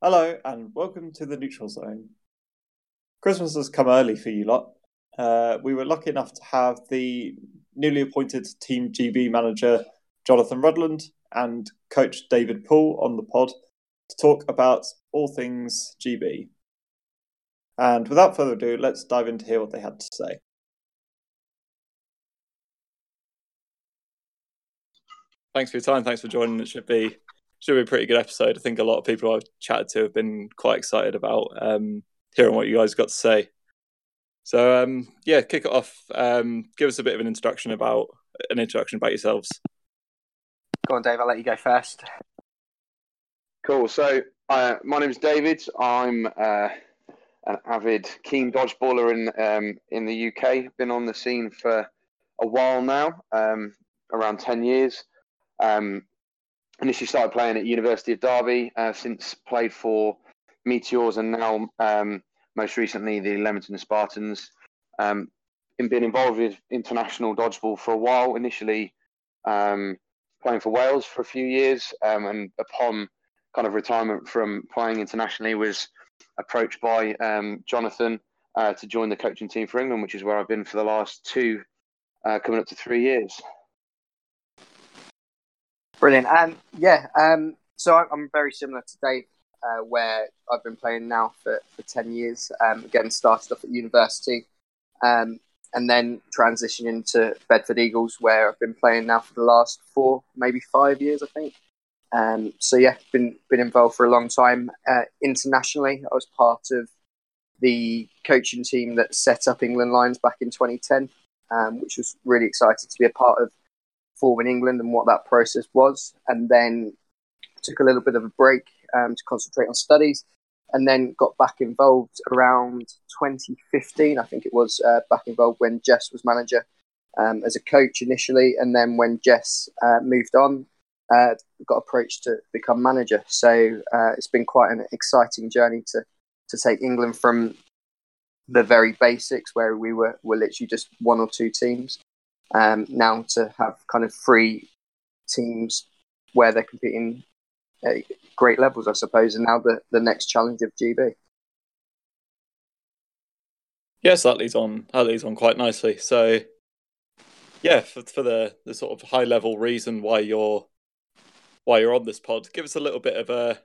Hello, 0.00 0.38
and 0.44 0.70
welcome 0.74 1.12
to 1.14 1.26
the 1.26 1.36
Neutral 1.36 1.68
Zone. 1.68 2.10
Christmas 3.20 3.56
has 3.56 3.68
come 3.68 3.88
early 3.88 4.14
for 4.14 4.30
you 4.30 4.44
lot. 4.44 4.70
Uh, 5.18 5.58
we 5.64 5.74
were 5.74 5.84
lucky 5.84 6.08
enough 6.08 6.32
to 6.34 6.44
have 6.44 6.78
the 6.88 7.34
newly 7.74 8.02
appointed 8.02 8.46
Team 8.60 8.92
GB 8.92 9.28
manager 9.28 9.84
Johnathan 10.24 10.62
Rudland 10.62 11.02
and 11.32 11.68
coach 11.90 12.28
David 12.30 12.64
Pool 12.64 13.00
on 13.02 13.16
the 13.16 13.24
pod 13.24 13.50
to 14.10 14.16
talk 14.22 14.44
about 14.48 14.86
all 15.10 15.26
things 15.26 15.96
GB. 16.00 16.46
And 17.76 18.06
without 18.06 18.36
further 18.36 18.52
ado, 18.52 18.76
let's 18.76 19.02
dive 19.02 19.26
into 19.26 19.46
hear 19.46 19.58
what 19.58 19.72
they 19.72 19.80
had 19.80 19.98
to 19.98 20.08
say. 20.12 20.38
Thanks 25.56 25.72
for 25.72 25.78
your 25.78 25.82
time. 25.82 26.04
Thanks 26.04 26.20
for 26.20 26.28
joining. 26.28 26.60
It 26.60 26.68
should 26.68 26.86
be 26.86 27.16
should 27.68 27.74
be 27.74 27.82
a 27.82 27.84
pretty 27.84 28.06
good 28.06 28.16
episode. 28.16 28.56
I 28.56 28.60
think 28.60 28.78
a 28.78 28.84
lot 28.84 28.96
of 28.96 29.04
people 29.04 29.34
I've 29.34 29.42
chatted 29.60 29.88
to 29.88 30.04
have 30.04 30.14
been 30.14 30.48
quite 30.56 30.78
excited 30.78 31.14
about 31.14 31.50
um, 31.60 32.02
hearing 32.34 32.54
what 32.54 32.66
you 32.66 32.76
guys 32.78 32.94
got 32.94 33.08
to 33.08 33.14
say. 33.14 33.50
So 34.42 34.82
um, 34.82 35.08
yeah, 35.26 35.42
kick 35.42 35.66
it 35.66 35.70
off. 35.70 35.94
Um, 36.14 36.64
give 36.78 36.88
us 36.88 36.98
a 36.98 37.02
bit 37.02 37.12
of 37.12 37.20
an 37.20 37.26
introduction 37.26 37.72
about 37.72 38.06
an 38.48 38.58
introduction 38.58 38.96
about 38.96 39.10
yourselves. 39.10 39.50
Go 40.88 40.96
on, 40.96 41.02
Dave. 41.02 41.20
I'll 41.20 41.28
let 41.28 41.36
you 41.36 41.44
go 41.44 41.56
first. 41.56 42.04
Cool. 43.66 43.86
So 43.86 44.22
uh, 44.48 44.76
my 44.82 44.98
name 44.98 45.10
is 45.10 45.18
David. 45.18 45.62
I'm 45.78 46.24
uh, 46.24 46.68
an 47.46 47.58
avid 47.66 48.08
keen 48.22 48.50
dodgeballer 48.50 49.12
in 49.12 49.28
um, 49.38 49.76
in 49.90 50.06
the 50.06 50.28
UK. 50.28 50.74
Been 50.78 50.90
on 50.90 51.04
the 51.04 51.12
scene 51.12 51.50
for 51.50 51.86
a 52.40 52.46
while 52.46 52.80
now, 52.80 53.20
um, 53.32 53.74
around 54.10 54.38
ten 54.38 54.64
years. 54.64 55.04
Um, 55.60 56.04
initially 56.80 57.06
started 57.06 57.32
playing 57.32 57.56
at 57.56 57.66
University 57.66 58.12
of 58.12 58.20
Derby, 58.20 58.72
uh, 58.76 58.92
since 58.92 59.34
played 59.34 59.72
for 59.72 60.16
Meteors 60.64 61.16
and 61.16 61.32
now 61.32 61.68
um, 61.78 62.22
most 62.56 62.76
recently 62.76 63.20
the 63.20 63.36
Leamington 63.36 63.78
Spartans. 63.78 64.50
Um, 64.98 65.28
involved 65.78 66.38
with 66.38 66.56
international 66.70 67.34
dodgeball 67.36 67.78
for 67.78 67.94
a 67.94 67.96
while, 67.96 68.34
initially 68.34 68.92
um, 69.44 69.96
playing 70.42 70.60
for 70.60 70.70
Wales 70.70 71.04
for 71.04 71.22
a 71.22 71.24
few 71.24 71.44
years, 71.44 71.94
um, 72.04 72.26
and 72.26 72.50
upon 72.58 73.08
kind 73.54 73.66
of 73.66 73.74
retirement 73.74 74.28
from 74.28 74.62
playing 74.72 75.00
internationally, 75.00 75.54
was 75.54 75.88
approached 76.38 76.80
by 76.80 77.14
um, 77.14 77.62
Jonathan 77.66 78.20
uh, 78.56 78.72
to 78.72 78.86
join 78.86 79.08
the 79.08 79.16
coaching 79.16 79.48
team 79.48 79.66
for 79.66 79.80
England, 79.80 80.02
which 80.02 80.14
is 80.14 80.24
where 80.24 80.38
I've 80.38 80.48
been 80.48 80.64
for 80.64 80.76
the 80.76 80.84
last 80.84 81.24
two, 81.24 81.62
uh, 82.24 82.38
coming 82.40 82.60
up 82.60 82.66
to 82.66 82.74
three 82.74 83.02
years. 83.02 83.40
Brilliant. 86.00 86.26
Um, 86.26 86.56
yeah, 86.76 87.06
um, 87.18 87.56
so 87.76 87.96
I'm 87.96 88.28
very 88.32 88.52
similar 88.52 88.82
to 88.82 88.98
Dave, 89.02 89.24
uh, 89.62 89.82
where 89.82 90.28
I've 90.50 90.62
been 90.62 90.76
playing 90.76 91.08
now 91.08 91.32
for, 91.42 91.60
for 91.74 91.82
10 91.82 92.12
years. 92.12 92.52
Um, 92.64 92.84
again, 92.84 93.10
started 93.10 93.52
off 93.52 93.64
at 93.64 93.70
university 93.70 94.46
um, 95.04 95.40
and 95.74 95.90
then 95.90 96.20
transitioned 96.36 96.86
into 96.86 97.34
Bedford 97.48 97.78
Eagles, 97.78 98.16
where 98.20 98.48
I've 98.48 98.58
been 98.60 98.74
playing 98.74 99.06
now 99.06 99.20
for 99.20 99.34
the 99.34 99.42
last 99.42 99.80
four, 99.92 100.22
maybe 100.36 100.60
five 100.72 101.02
years, 101.02 101.22
I 101.22 101.26
think. 101.26 101.54
Um, 102.12 102.52
so 102.58 102.76
yeah, 102.76 102.94
been 103.12 103.36
been 103.50 103.60
involved 103.60 103.96
for 103.96 104.06
a 104.06 104.10
long 104.10 104.28
time 104.28 104.70
uh, 104.88 105.02
internationally. 105.22 106.02
I 106.10 106.14
was 106.14 106.26
part 106.36 106.68
of 106.72 106.88
the 107.60 108.08
coaching 108.26 108.64
team 108.64 108.94
that 108.94 109.14
set 109.14 109.46
up 109.46 109.62
England 109.62 109.92
Lions 109.92 110.18
back 110.18 110.36
in 110.40 110.50
2010, 110.50 111.10
um, 111.50 111.80
which 111.80 111.98
was 111.98 112.16
really 112.24 112.46
excited 112.46 112.88
to 112.88 112.96
be 112.98 113.04
a 113.04 113.10
part 113.10 113.42
of 113.42 113.50
form 114.20 114.40
in 114.40 114.46
England 114.46 114.80
and 114.80 114.92
what 114.92 115.06
that 115.06 115.24
process 115.24 115.66
was, 115.72 116.14
and 116.28 116.48
then 116.48 116.92
took 117.62 117.80
a 117.80 117.84
little 117.84 118.00
bit 118.00 118.14
of 118.14 118.24
a 118.24 118.30
break 118.30 118.64
um, 118.94 119.14
to 119.14 119.22
concentrate 119.28 119.68
on 119.68 119.74
studies, 119.74 120.24
and 120.72 120.86
then 120.86 121.14
got 121.18 121.36
back 121.38 121.56
involved 121.60 122.20
around 122.30 122.88
2015. 123.20 124.18
I 124.18 124.24
think 124.24 124.46
it 124.46 124.54
was 124.54 124.80
uh, 124.80 125.00
back 125.10 125.22
involved 125.26 125.58
when 125.58 125.80
Jess 125.84 126.10
was 126.12 126.24
manager 126.24 126.66
um, 127.18 127.42
as 127.44 127.56
a 127.56 127.60
coach 127.60 128.02
initially, 128.02 128.54
and 128.58 128.74
then 128.74 128.96
when 128.96 129.20
Jess 129.24 129.68
uh, 129.82 130.00
moved 130.02 130.34
on, 130.34 130.66
uh, 131.14 131.34
got 131.66 131.76
approached 131.76 132.24
to 132.24 132.36
become 132.52 132.82
manager. 132.82 133.22
So 133.26 133.80
uh, 133.92 134.12
it's 134.12 134.28
been 134.28 134.44
quite 134.44 134.72
an 134.72 134.86
exciting 134.92 135.50
journey 135.50 135.82
to 135.92 136.02
to 136.48 136.56
take 136.56 136.80
England 136.80 137.18
from 137.18 137.54
the 138.48 138.62
very 138.62 138.92
basics 138.92 139.54
where 139.54 139.76
we 139.76 139.92
were 139.92 140.18
were 140.22 140.36
literally 140.36 140.66
just 140.66 140.88
one 141.00 141.20
or 141.20 141.28
two 141.28 141.50
teams 141.50 141.98
um, 142.54 142.86
now 142.88 143.24
to 143.30 143.52
have 143.58 143.76
kind 143.90 144.04
of 144.04 144.14
three 144.14 144.68
teams 145.28 145.86
where 146.32 146.52
they're 146.52 146.62
competing 146.62 147.22
at 147.84 148.04
great 148.36 148.58
levels, 148.58 148.88
I 148.88 148.92
suppose, 148.92 149.34
and 149.34 149.44
now 149.44 149.58
the, 149.58 149.80
the 149.90 150.00
next 150.00 150.26
challenge 150.26 150.60
of 150.62 150.72
GB. 150.80 151.12
Yes, 154.02 154.22
that 154.22 154.38
leads 154.38 154.54
on. 154.54 154.86
That 154.92 155.06
leads 155.06 155.24
on 155.24 155.34
quite 155.34 155.58
nicely. 155.58 155.96
So, 155.98 156.40
yeah, 157.62 157.80
for, 157.80 158.02
for 158.02 158.22
the 158.22 158.54
the 158.64 158.74
sort 158.74 158.92
of 158.92 159.10
high 159.10 159.24
level 159.24 159.58
reason 159.58 160.02
why 160.02 160.20
you're 160.20 160.66
why 161.64 161.80
you're 161.80 161.94
on 161.94 162.04
this 162.04 162.20
pod, 162.20 162.48
give 162.52 162.64
us 162.64 162.76
a 162.76 162.80
little 162.80 163.00
bit 163.00 163.16
of 163.16 163.28
a 163.28 163.60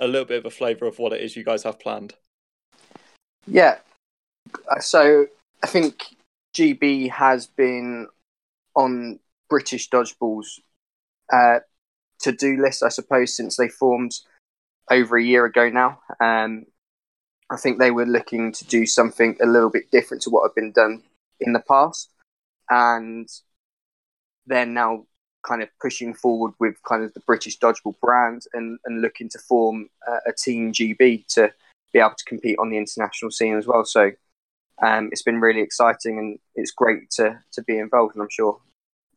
a 0.00 0.06
little 0.06 0.24
bit 0.24 0.38
of 0.38 0.46
a 0.46 0.50
flavour 0.50 0.86
of 0.86 0.98
what 0.98 1.12
it 1.12 1.20
is 1.20 1.36
you 1.36 1.44
guys 1.44 1.62
have 1.62 1.78
planned. 1.78 2.14
Yeah, 3.46 3.78
so 4.80 5.26
I 5.62 5.66
think 5.66 6.16
GB 6.54 7.10
has 7.10 7.46
been 7.46 8.08
on 8.74 9.18
British 9.48 9.90
dodgeball's 9.90 10.60
uh, 11.32 11.60
to 12.20 12.32
do 12.32 12.60
list, 12.60 12.82
I 12.82 12.88
suppose, 12.88 13.36
since 13.36 13.56
they 13.56 13.68
formed 13.68 14.12
over 14.90 15.16
a 15.16 15.22
year 15.22 15.44
ago 15.44 15.68
now. 15.68 16.00
Um, 16.20 16.66
I 17.50 17.56
think 17.56 17.78
they 17.78 17.90
were 17.90 18.06
looking 18.06 18.52
to 18.52 18.64
do 18.64 18.86
something 18.86 19.36
a 19.42 19.46
little 19.46 19.70
bit 19.70 19.90
different 19.90 20.22
to 20.22 20.30
what 20.30 20.42
had 20.42 20.54
been 20.54 20.72
done 20.72 21.02
in 21.40 21.52
the 21.52 21.60
past. 21.60 22.10
And 22.70 23.28
they're 24.46 24.66
now 24.66 25.06
kind 25.46 25.62
of 25.62 25.68
pushing 25.80 26.14
forward 26.14 26.54
with 26.58 26.76
kind 26.88 27.04
of 27.04 27.12
the 27.14 27.20
British 27.20 27.58
dodgeball 27.58 27.98
brand 28.00 28.42
and, 28.54 28.78
and 28.84 29.02
looking 29.02 29.28
to 29.30 29.38
form 29.38 29.90
uh, 30.08 30.18
a 30.26 30.32
team 30.32 30.72
GB 30.72 31.26
to 31.34 31.52
be 31.92 31.98
able 31.98 32.14
to 32.16 32.24
compete 32.24 32.58
on 32.58 32.70
the 32.70 32.78
international 32.78 33.30
scene 33.30 33.56
as 33.56 33.66
well. 33.66 33.84
So 33.84 34.12
um, 34.80 35.08
it's 35.12 35.22
been 35.22 35.40
really 35.40 35.60
exciting 35.60 36.18
and 36.18 36.38
it's 36.54 36.70
great 36.70 37.10
to 37.12 37.40
to 37.52 37.62
be 37.62 37.78
involved. 37.78 38.14
And 38.14 38.22
I'm 38.22 38.28
sure 38.30 38.60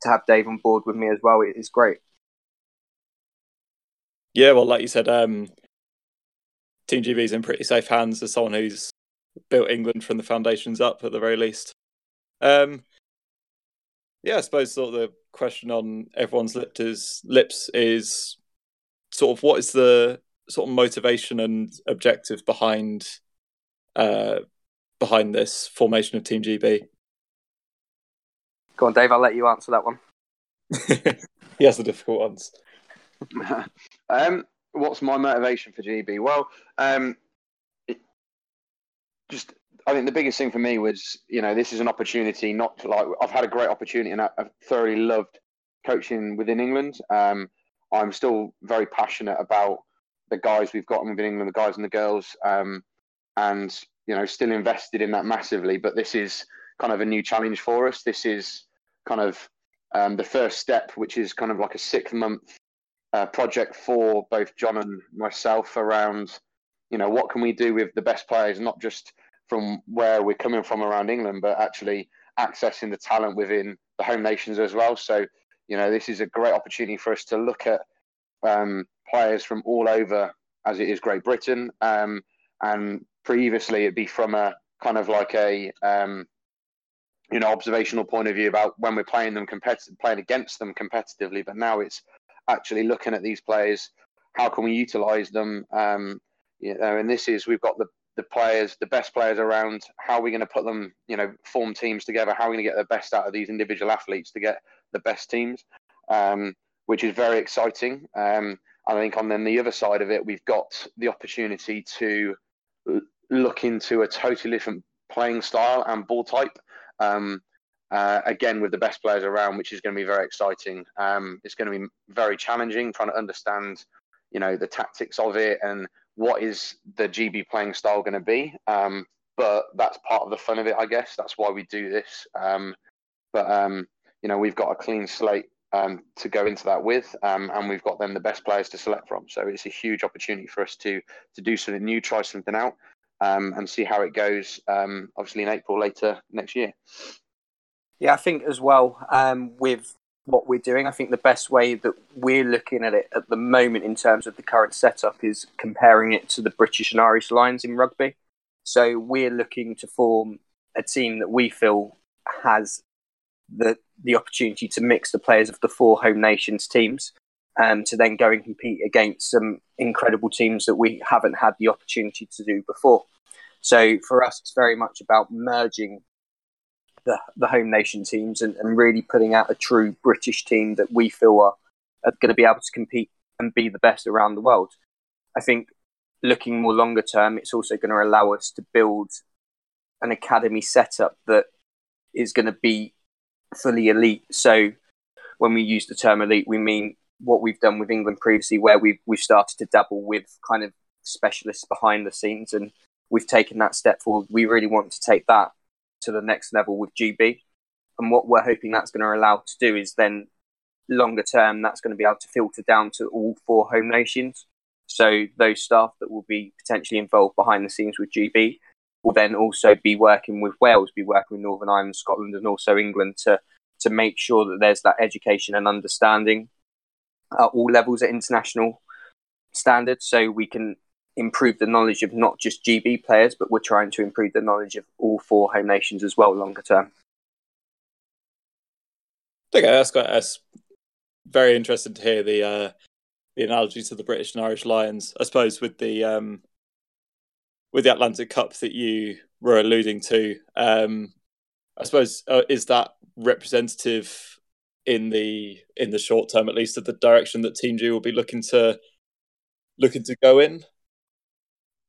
to 0.02 0.10
have 0.10 0.26
Dave 0.28 0.48
on 0.48 0.58
board 0.58 0.84
with 0.86 0.96
me 0.96 1.10
as 1.10 1.20
well 1.22 1.42
is 1.42 1.70
great. 1.70 1.98
Yeah, 4.34 4.52
well, 4.52 4.66
like 4.66 4.82
you 4.82 4.88
said, 4.88 5.08
um, 5.08 5.48
Team 6.88 7.04
GB 7.04 7.20
is 7.20 7.32
in 7.32 7.42
pretty 7.42 7.64
safe 7.64 7.88
hands 7.88 8.22
as 8.22 8.34
someone 8.34 8.54
who's 8.54 8.92
built 9.50 9.70
England 9.70 10.04
from 10.04 10.18
the 10.18 10.24
foundations 10.24 10.82
up 10.82 11.04
at 11.04 11.12
the 11.12 11.20
very 11.20 11.38
least. 11.38 11.74
Um, 12.42 12.84
yeah, 14.24 14.38
I 14.38 14.42
suppose 14.42 14.74
sort 14.74 14.94
of 14.94 15.00
the 15.00 15.14
question 15.32 15.72
on 15.72 16.08
everyone's 16.16 16.56
lips 16.56 16.80
is, 16.80 17.22
lips 17.24 17.70
is 17.74 18.38
sort 19.12 19.38
of 19.38 19.44
what 19.44 19.60
is 19.60 19.72
the 19.72 20.20
sort 20.50 20.70
of 20.70 20.76
motivation 20.76 21.40
and 21.40 21.72
objective 21.88 22.46
behind 22.46 23.08
uh, 23.96 24.40
behind 25.00 25.34
this 25.34 25.68
formation 25.68 26.18
of 26.18 26.24
Team 26.24 26.42
GB? 26.42 26.88
Go 28.78 28.88
on, 28.88 28.94
Dave. 28.94 29.12
I'll 29.12 29.20
let 29.20 29.36
you 29.36 29.48
answer 29.48 29.72
that 29.72 29.86
one. 29.86 30.00
he 31.58 31.66
has 31.66 31.78
the 31.78 31.84
difficult 31.84 32.20
ones. 32.20 32.52
um, 34.10 34.46
what's 34.74 35.02
my 35.02 35.18
motivation 35.18 35.74
for 35.74 35.82
GB? 35.82 36.20
Well, 36.20 36.50
um, 36.78 37.16
it, 37.88 38.00
just 39.30 39.54
I 39.88 39.94
think 39.94 40.06
the 40.06 40.12
biggest 40.12 40.38
thing 40.38 40.52
for 40.52 40.60
me 40.60 40.78
was, 40.78 41.18
you 41.30 41.42
know, 41.42 41.54
this 41.54 41.72
is 41.72 41.80
an 41.80 41.88
opportunity. 41.88 42.54
Not 42.54 42.78
to, 42.80 42.88
like 42.88 43.08
I've 43.22 43.32
had 43.32 43.44
a 43.44 43.50
great 43.50 43.70
opportunity, 43.70 44.12
and 44.12 44.22
I've 44.22 44.50
thoroughly 44.64 44.98
loved 44.98 45.40
coaching 45.86 46.36
within 46.36 46.60
England. 46.60 46.98
Um, 47.10 47.50
I'm 47.94 48.12
still 48.12 48.54
very 48.64 48.88
passionate 48.88 49.38
about 49.40 49.80
the 50.30 50.38
guys 50.38 50.74
we've 50.74 50.86
got 50.88 51.06
within 51.06 51.26
England, 51.26 51.48
the 51.48 51.54
guys 51.54 51.76
and 51.76 51.86
the 51.86 51.90
girls, 51.90 52.36
um, 52.44 52.84
and 53.38 53.80
you 54.08 54.16
know, 54.16 54.26
still 54.26 54.52
invested 54.52 55.02
in 55.02 55.12
that 55.12 55.26
massively. 55.26 55.78
But 55.78 55.96
this 55.96 56.16
is 56.16 56.46
kind 56.80 56.94
of 56.94 57.02
a 57.02 57.06
new 57.06 57.24
challenge 57.24 57.62
for 57.62 57.88
us. 57.88 58.04
This 58.04 58.26
is 58.26 58.66
kind 59.06 59.22
of 59.22 59.50
um, 59.94 60.16
the 60.16 60.24
first 60.24 60.60
step, 60.60 60.92
which 60.96 61.18
is 61.18 61.34
kind 61.34 61.52
of 61.52 61.60
like 61.60 61.76
a 61.76 61.80
six 61.80 62.14
month 62.14 62.60
uh, 63.14 63.26
project 63.26 63.76
for 63.76 64.28
both 64.30 64.56
John 64.58 64.78
and 64.78 65.02
myself 65.16 65.78
around, 65.78 66.38
you 66.90 66.98
know, 66.98 67.10
what 67.10 67.30
can 67.30 67.42
we 67.42 67.54
do 67.54 67.74
with 67.74 67.94
the 67.96 68.02
best 68.02 68.28
players, 68.28 68.60
not 68.60 68.82
just 68.82 69.14
from 69.48 69.82
where 69.86 70.22
we're 70.22 70.34
coming 70.34 70.64
from 70.64 70.84
around 70.84 71.10
England, 71.10 71.42
but 71.42 71.60
actually 71.60 72.10
accessing 72.40 72.92
the 72.92 72.98
talent 72.98 73.36
within 73.36 73.78
the 73.98 74.04
home 74.04 74.22
nations 74.22 74.60
as 74.60 74.74
well. 74.74 74.98
So, 74.98 75.26
you 75.68 75.78
know, 75.78 75.90
this 75.90 76.10
is 76.10 76.20
a 76.20 76.26
great 76.26 76.54
opportunity 76.54 76.98
for 76.98 77.14
us 77.14 77.24
to 77.26 77.38
look 77.38 77.66
at 77.68 77.82
um, 78.46 78.86
players 79.10 79.44
from 79.44 79.62
all 79.66 79.88
over, 79.88 80.34
as 80.66 80.80
it 80.80 80.90
is 80.90 81.00
Great 81.00 81.24
Britain, 81.24 81.72
um, 81.82 82.22
and 82.62 83.06
previously 83.26 83.84
it'd 83.84 83.96
be 83.96 84.06
from 84.06 84.36
a 84.36 84.56
kind 84.84 84.98
of 84.98 85.10
like 85.10 85.34
a 85.36 85.72
um, 85.84 86.26
you 87.32 87.40
know 87.40 87.48
observational 87.48 88.06
point 88.06 88.28
of 88.28 88.36
view 88.36 88.48
about 88.48 88.74
when 88.78 88.96
we're 88.96 89.04
playing 89.04 89.34
them 89.34 89.48
competitive, 89.48 89.98
playing 90.00 90.20
against 90.20 90.60
them 90.60 90.74
competitively. 90.74 91.44
But 91.46 91.58
now 91.58 91.80
it's 91.80 92.02
actually 92.48 92.84
looking 92.84 93.14
at 93.14 93.24
these 93.24 93.42
players, 93.42 93.90
how 94.34 94.50
can 94.50 94.64
we 94.64 94.74
utilize 94.74 95.30
them? 95.32 95.66
Um, 95.72 96.20
you 96.60 96.78
know, 96.78 96.98
and 96.98 97.10
this 97.10 97.28
is 97.28 97.48
we've 97.48 97.62
got 97.62 97.78
the 97.78 97.88
the 98.18 98.24
players, 98.24 98.78
the 98.80 98.88
best 98.88 99.14
players 99.14 99.40
around. 99.40 99.82
How 99.98 100.16
are 100.16 100.22
we 100.22 100.32
going 100.32 100.40
to 100.40 100.48
put 100.48 100.64
them, 100.64 100.94
you 101.08 101.18
know, 101.18 101.34
form 101.46 101.74
teams 101.74 102.06
together? 102.06 102.34
How 102.34 102.46
are 102.46 102.50
we 102.50 102.56
going 102.56 102.66
to 102.66 102.70
get 102.70 102.78
the 102.78 102.96
best 102.96 103.14
out 103.14 103.28
of 103.28 103.34
these 103.34 103.50
individual 103.50 103.92
athletes 103.92 104.32
to 104.32 104.40
get 104.40 104.60
the 104.94 105.00
best 105.00 105.30
teams? 105.30 105.66
Um, 106.10 106.54
which 106.86 107.04
is 107.04 107.16
very 107.16 107.40
exciting. 107.40 108.06
Um, 108.16 108.58
I 108.88 108.94
think 108.94 109.18
on 109.18 109.28
then 109.28 109.44
the 109.44 109.60
other 109.60 109.72
side 109.72 110.02
of 110.02 110.12
it, 110.12 110.26
we've 110.26 110.46
got 110.46 110.88
the 110.98 111.08
opportunity 111.08 111.84
to 111.98 112.36
look 113.30 113.64
into 113.64 114.02
a 114.02 114.08
totally 114.08 114.52
different 114.52 114.84
playing 115.12 115.42
style 115.42 115.84
and 115.88 116.08
ball 116.08 116.24
type. 116.24 116.58
Um, 117.00 117.42
uh, 117.92 118.22
again, 118.26 118.62
with 118.62 118.72
the 118.72 118.78
best 118.78 119.02
players 119.02 119.24
around, 119.24 119.58
which 119.58 119.72
is 119.72 119.82
going 119.82 119.96
to 119.96 120.00
be 120.00 120.06
very 120.06 120.26
exciting. 120.26 120.84
Um, 120.98 121.40
it's 121.44 121.56
going 121.56 121.72
to 121.72 121.80
be 121.80 121.86
very 122.10 122.36
challenging 122.36 122.92
trying 122.92 123.10
to 123.10 123.18
understand, 123.18 123.86
you 124.32 124.40
know, 124.40 124.58
the 124.58 124.68
tactics 124.68 125.20
of 125.20 125.36
it 125.36 125.60
and 125.62 125.88
what 126.16 126.42
is 126.42 126.76
the 126.98 127.08
GB 127.08 127.48
playing 127.48 127.74
style 127.74 128.02
going 128.02 128.14
to 128.14 128.20
be. 128.20 128.54
Um, 128.68 129.06
but 129.38 129.66
that's 129.76 130.00
part 130.08 130.24
of 130.24 130.30
the 130.30 130.38
fun 130.38 130.60
of 130.60 130.68
it, 130.68 130.76
I 130.78 130.86
guess. 130.86 131.16
That's 131.18 131.38
why 131.38 131.52
we 131.52 131.64
do 131.64 131.90
this. 131.90 132.26
Um, 132.40 132.74
but 133.34 133.50
um, 133.52 133.88
you 134.22 134.30
know, 134.30 134.38
we've 134.38 134.56
got 134.56 134.72
a 134.72 134.76
clean 134.76 135.08
slate 135.08 135.46
um, 135.74 136.04
to 136.18 136.30
go 136.30 136.46
into 136.46 136.64
that 136.66 136.82
with, 136.82 137.16
and 137.22 137.70
we've 137.70 137.84
got 137.84 138.00
then 138.00 138.14
the 138.14 138.20
best 138.20 138.46
players 138.46 138.70
to 138.70 138.78
select 138.78 139.08
from. 139.08 139.26
So 139.28 139.48
it's 139.48 139.66
a 139.66 139.70
huge 139.70 140.04
opportunity 140.04 140.48
for 140.48 140.64
us 140.64 140.76
to 140.78 141.02
to 141.36 141.42
do 141.42 141.58
something 141.58 141.84
new, 141.84 142.00
try 142.00 142.22
something 142.22 142.56
out, 142.56 142.76
um, 143.22 143.54
and 143.58 143.70
see 143.70 143.84
how 143.84 144.02
it 144.02 144.14
goes. 144.14 144.60
Um, 144.68 145.10
obviously 145.18 145.44
in 145.44 145.50
April 145.50 145.80
later 145.80 146.22
next 146.32 146.56
year. 146.56 146.74
Yeah, 148.00 148.14
I 148.14 148.18
think 148.18 148.44
as 148.44 148.60
well 148.60 149.06
um, 149.12 149.56
with 149.58 149.96
what 150.26 150.48
we're 150.48 150.60
doing, 150.60 150.88
I 150.88 150.92
think 150.92 151.12
the 151.12 151.18
best 151.18 151.50
way 151.50 151.76
that 151.76 151.94
we're 152.16 152.44
looking 152.44 152.84
at 152.84 152.94
it 152.94 153.08
at 153.16 153.30
the 153.30 153.36
moment 153.36 153.86
in 153.86 153.96
terms 153.96 154.28
of 154.28 154.36
the 154.36 154.44
current 154.44 154.74
setup 154.74 155.24
is 155.24 155.48
comparing 155.58 156.14
it 156.14 156.28
to 156.30 156.42
the 156.42 156.50
British 156.50 156.92
and 156.92 157.00
Irish 157.00 157.32
Lions 157.32 157.64
in 157.64 157.76
rugby. 157.76 158.16
So 158.64 158.98
we're 158.98 159.30
looking 159.30 159.76
to 159.76 159.88
form 159.88 160.40
a 160.76 160.82
team 160.82 161.20
that 161.20 161.30
we 161.30 161.50
feel 161.50 161.98
has 162.44 162.82
the 163.56 163.78
the 164.04 164.16
opportunity 164.16 164.68
to 164.68 164.82
mix 164.82 165.12
the 165.12 165.20
players 165.20 165.48
of 165.48 165.60
the 165.62 165.70
four 165.70 166.02
home 166.02 166.20
nations 166.20 166.68
teams 166.68 167.12
um, 167.62 167.84
to 167.86 167.98
then 167.98 168.16
go 168.18 168.32
and 168.32 168.44
compete 168.44 168.80
against 168.86 169.32
some 169.32 169.60
incredible 169.78 170.30
teams 170.30 170.66
that 170.66 170.76
we 170.76 171.02
haven't 171.10 171.38
had 171.38 171.54
the 171.60 171.68
opportunity 171.68 172.28
to 172.36 172.44
do 172.44 172.64
before. 172.68 173.04
So 173.62 173.98
for 174.08 174.24
us, 174.24 174.40
it's 174.42 174.54
very 174.54 174.76
much 174.76 175.02
about 175.02 175.32
merging 175.32 176.02
the, 177.06 177.20
the 177.38 177.48
home 177.48 177.72
nation 177.72 178.04
teams 178.04 178.42
and, 178.42 178.56
and 178.58 178.78
really 178.78 179.02
putting 179.02 179.34
out 179.34 179.50
a 179.50 179.56
true 179.56 179.96
British 180.04 180.44
team 180.46 180.76
that 180.76 180.92
we 180.92 181.10
feel 181.10 181.40
are, 181.40 181.56
are 182.06 182.14
going 182.22 182.30
to 182.30 182.36
be 182.36 182.44
able 182.44 182.56
to 182.56 182.72
compete 182.74 183.10
and 183.40 183.54
be 183.54 183.70
the 183.70 183.80
best 183.80 184.08
around 184.08 184.36
the 184.36 184.42
world. 184.42 184.74
I 185.38 185.42
think 185.42 185.70
looking 186.24 186.62
more 186.62 186.74
longer 186.74 187.02
term, 187.02 187.38
it's 187.38 187.54
also 187.54 187.78
going 187.78 187.90
to 187.90 188.02
allow 188.02 188.34
us 188.34 188.52
to 188.52 188.66
build 188.74 189.12
an 190.02 190.12
academy 190.12 190.62
setup 190.62 191.18
that 191.28 191.46
is 192.14 192.34
going 192.34 192.48
to 192.48 192.58
be 192.62 192.94
fully 193.56 193.90
elite. 193.90 194.26
So 194.32 194.72
when 195.38 195.54
we 195.54 195.62
use 195.62 195.88
the 195.88 195.96
term 195.96 196.22
elite, 196.22 196.46
we 196.48 196.58
mean 196.58 196.96
what 197.20 197.42
we've 197.42 197.60
done 197.60 197.80
with 197.80 197.92
England 197.92 198.20
previously, 198.20 198.58
where 198.58 198.80
we've 198.80 199.00
we've 199.06 199.20
started 199.20 199.58
to 199.58 199.66
dabble 199.66 200.04
with 200.04 200.38
kind 200.48 200.64
of 200.64 200.74
specialists 201.04 201.66
behind 201.66 202.06
the 202.06 202.12
scenes, 202.12 202.54
and 202.54 202.72
we've 203.10 203.28
taken 203.28 203.60
that 203.60 203.76
step 203.76 204.02
forward. 204.02 204.28
We 204.30 204.46
really 204.46 204.68
want 204.68 204.92
to 204.92 205.00
take 205.00 205.26
that 205.28 205.52
to 206.02 206.12
the 206.12 206.22
next 206.22 206.54
level 206.54 206.78
with 206.78 206.96
GB, 206.96 207.40
and 208.00 208.12
what 208.12 208.28
we're 208.28 208.44
hoping 208.44 208.72
that's 208.72 208.92
going 208.92 209.02
to 209.02 209.20
allow 209.20 209.44
to 209.46 209.54
do 209.60 209.76
is 209.76 209.94
then 209.94 210.28
longer 210.88 211.24
term 211.24 211.62
that's 211.62 211.82
going 211.82 211.92
to 211.92 211.98
be 211.98 212.04
able 212.04 212.18
to 212.22 212.28
filter 212.28 212.62
down 212.62 212.92
to 212.98 213.08
all 213.08 213.36
four 213.46 213.68
home 213.70 213.90
nations. 213.90 214.46
So 214.88 215.26
those 215.38 215.62
staff 215.62 215.94
that 216.00 216.12
will 216.12 216.26
be 216.28 216.54
potentially 216.60 217.00
involved 217.00 217.36
behind 217.36 217.66
the 217.66 217.70
scenes 217.70 217.98
with 217.98 218.12
GB 218.12 218.60
will 219.04 219.14
then 219.14 219.36
also 219.36 219.76
be 219.76 219.96
working 219.96 220.42
with 220.42 220.54
Wales, 220.62 220.92
be 220.96 221.04
working 221.04 221.38
with 221.38 221.42
Northern 221.42 221.70
Ireland, 221.70 221.96
Scotland, 221.96 222.36
and 222.36 222.48
also 222.48 222.78
England 222.78 223.18
to 223.24 223.40
to 223.80 223.90
make 223.90 224.18
sure 224.18 224.46
that 224.46 224.58
there's 224.60 224.82
that 224.82 224.96
education 225.00 225.54
and 225.54 225.68
understanding 225.68 226.50
at 227.40 227.46
all 227.46 227.72
levels 227.72 228.02
at 228.02 228.10
international 228.10 228.82
standards, 229.54 230.06
so 230.06 230.30
we 230.30 230.48
can 230.48 230.76
improve 231.18 231.58
the 231.60 231.66
knowledge 231.66 232.04
of 232.04 232.14
not 232.14 232.40
just 232.40 232.64
GB 232.64 233.04
players, 233.04 233.36
but 233.36 233.50
we're 233.50 233.60
trying 233.60 233.92
to 233.92 234.02
improve 234.02 234.34
the 234.34 234.42
knowledge 234.42 234.76
of 234.76 234.86
all 234.98 235.20
four 235.20 235.52
home 235.54 235.68
nations 235.68 236.04
as 236.04 236.18
well, 236.18 236.36
longer 236.36 236.62
term. 236.62 236.92
Okay, 239.56 239.66
that's 239.66 239.92
quite 239.92 240.08
that's 240.08 240.40
very 241.26 241.56
interesting 241.56 241.94
to 241.94 242.02
hear 242.02 242.24
the 242.24 242.44
uh, 242.44 242.72
the 243.36 243.44
analogy 243.44 243.82
to 243.84 243.96
the 243.96 244.04
British 244.04 244.36
and 244.36 244.44
Irish 244.44 244.66
Lions. 244.66 245.14
I 245.20 245.24
suppose 245.24 245.62
with 245.62 245.78
the 245.78 246.04
um, 246.04 246.42
with 247.72 247.86
the 247.86 247.94
Atlantic 247.94 248.30
Cup 248.30 248.54
that 248.56 248.74
you 248.74 249.18
were 249.40 249.60
alluding 249.60 250.02
to, 250.02 250.38
um, 250.56 251.14
I 251.78 251.86
suppose 251.86 252.24
uh, 252.28 252.42
is 252.50 252.66
that 252.66 252.96
representative 253.16 254.35
in 254.86 255.10
the 255.10 255.60
in 255.76 255.90
the 255.90 256.00
short 256.00 256.30
term, 256.32 256.50
at 256.50 256.56
least, 256.56 256.78
of 256.78 256.86
the 256.86 256.94
direction 256.94 257.42
that 257.42 257.56
Team 257.56 257.78
G 257.78 257.90
will 257.90 258.00
be 258.00 258.12
looking 258.12 258.42
to 258.50 258.80
looking 259.78 260.04
to 260.04 260.16
go 260.22 260.40
in? 260.40 260.64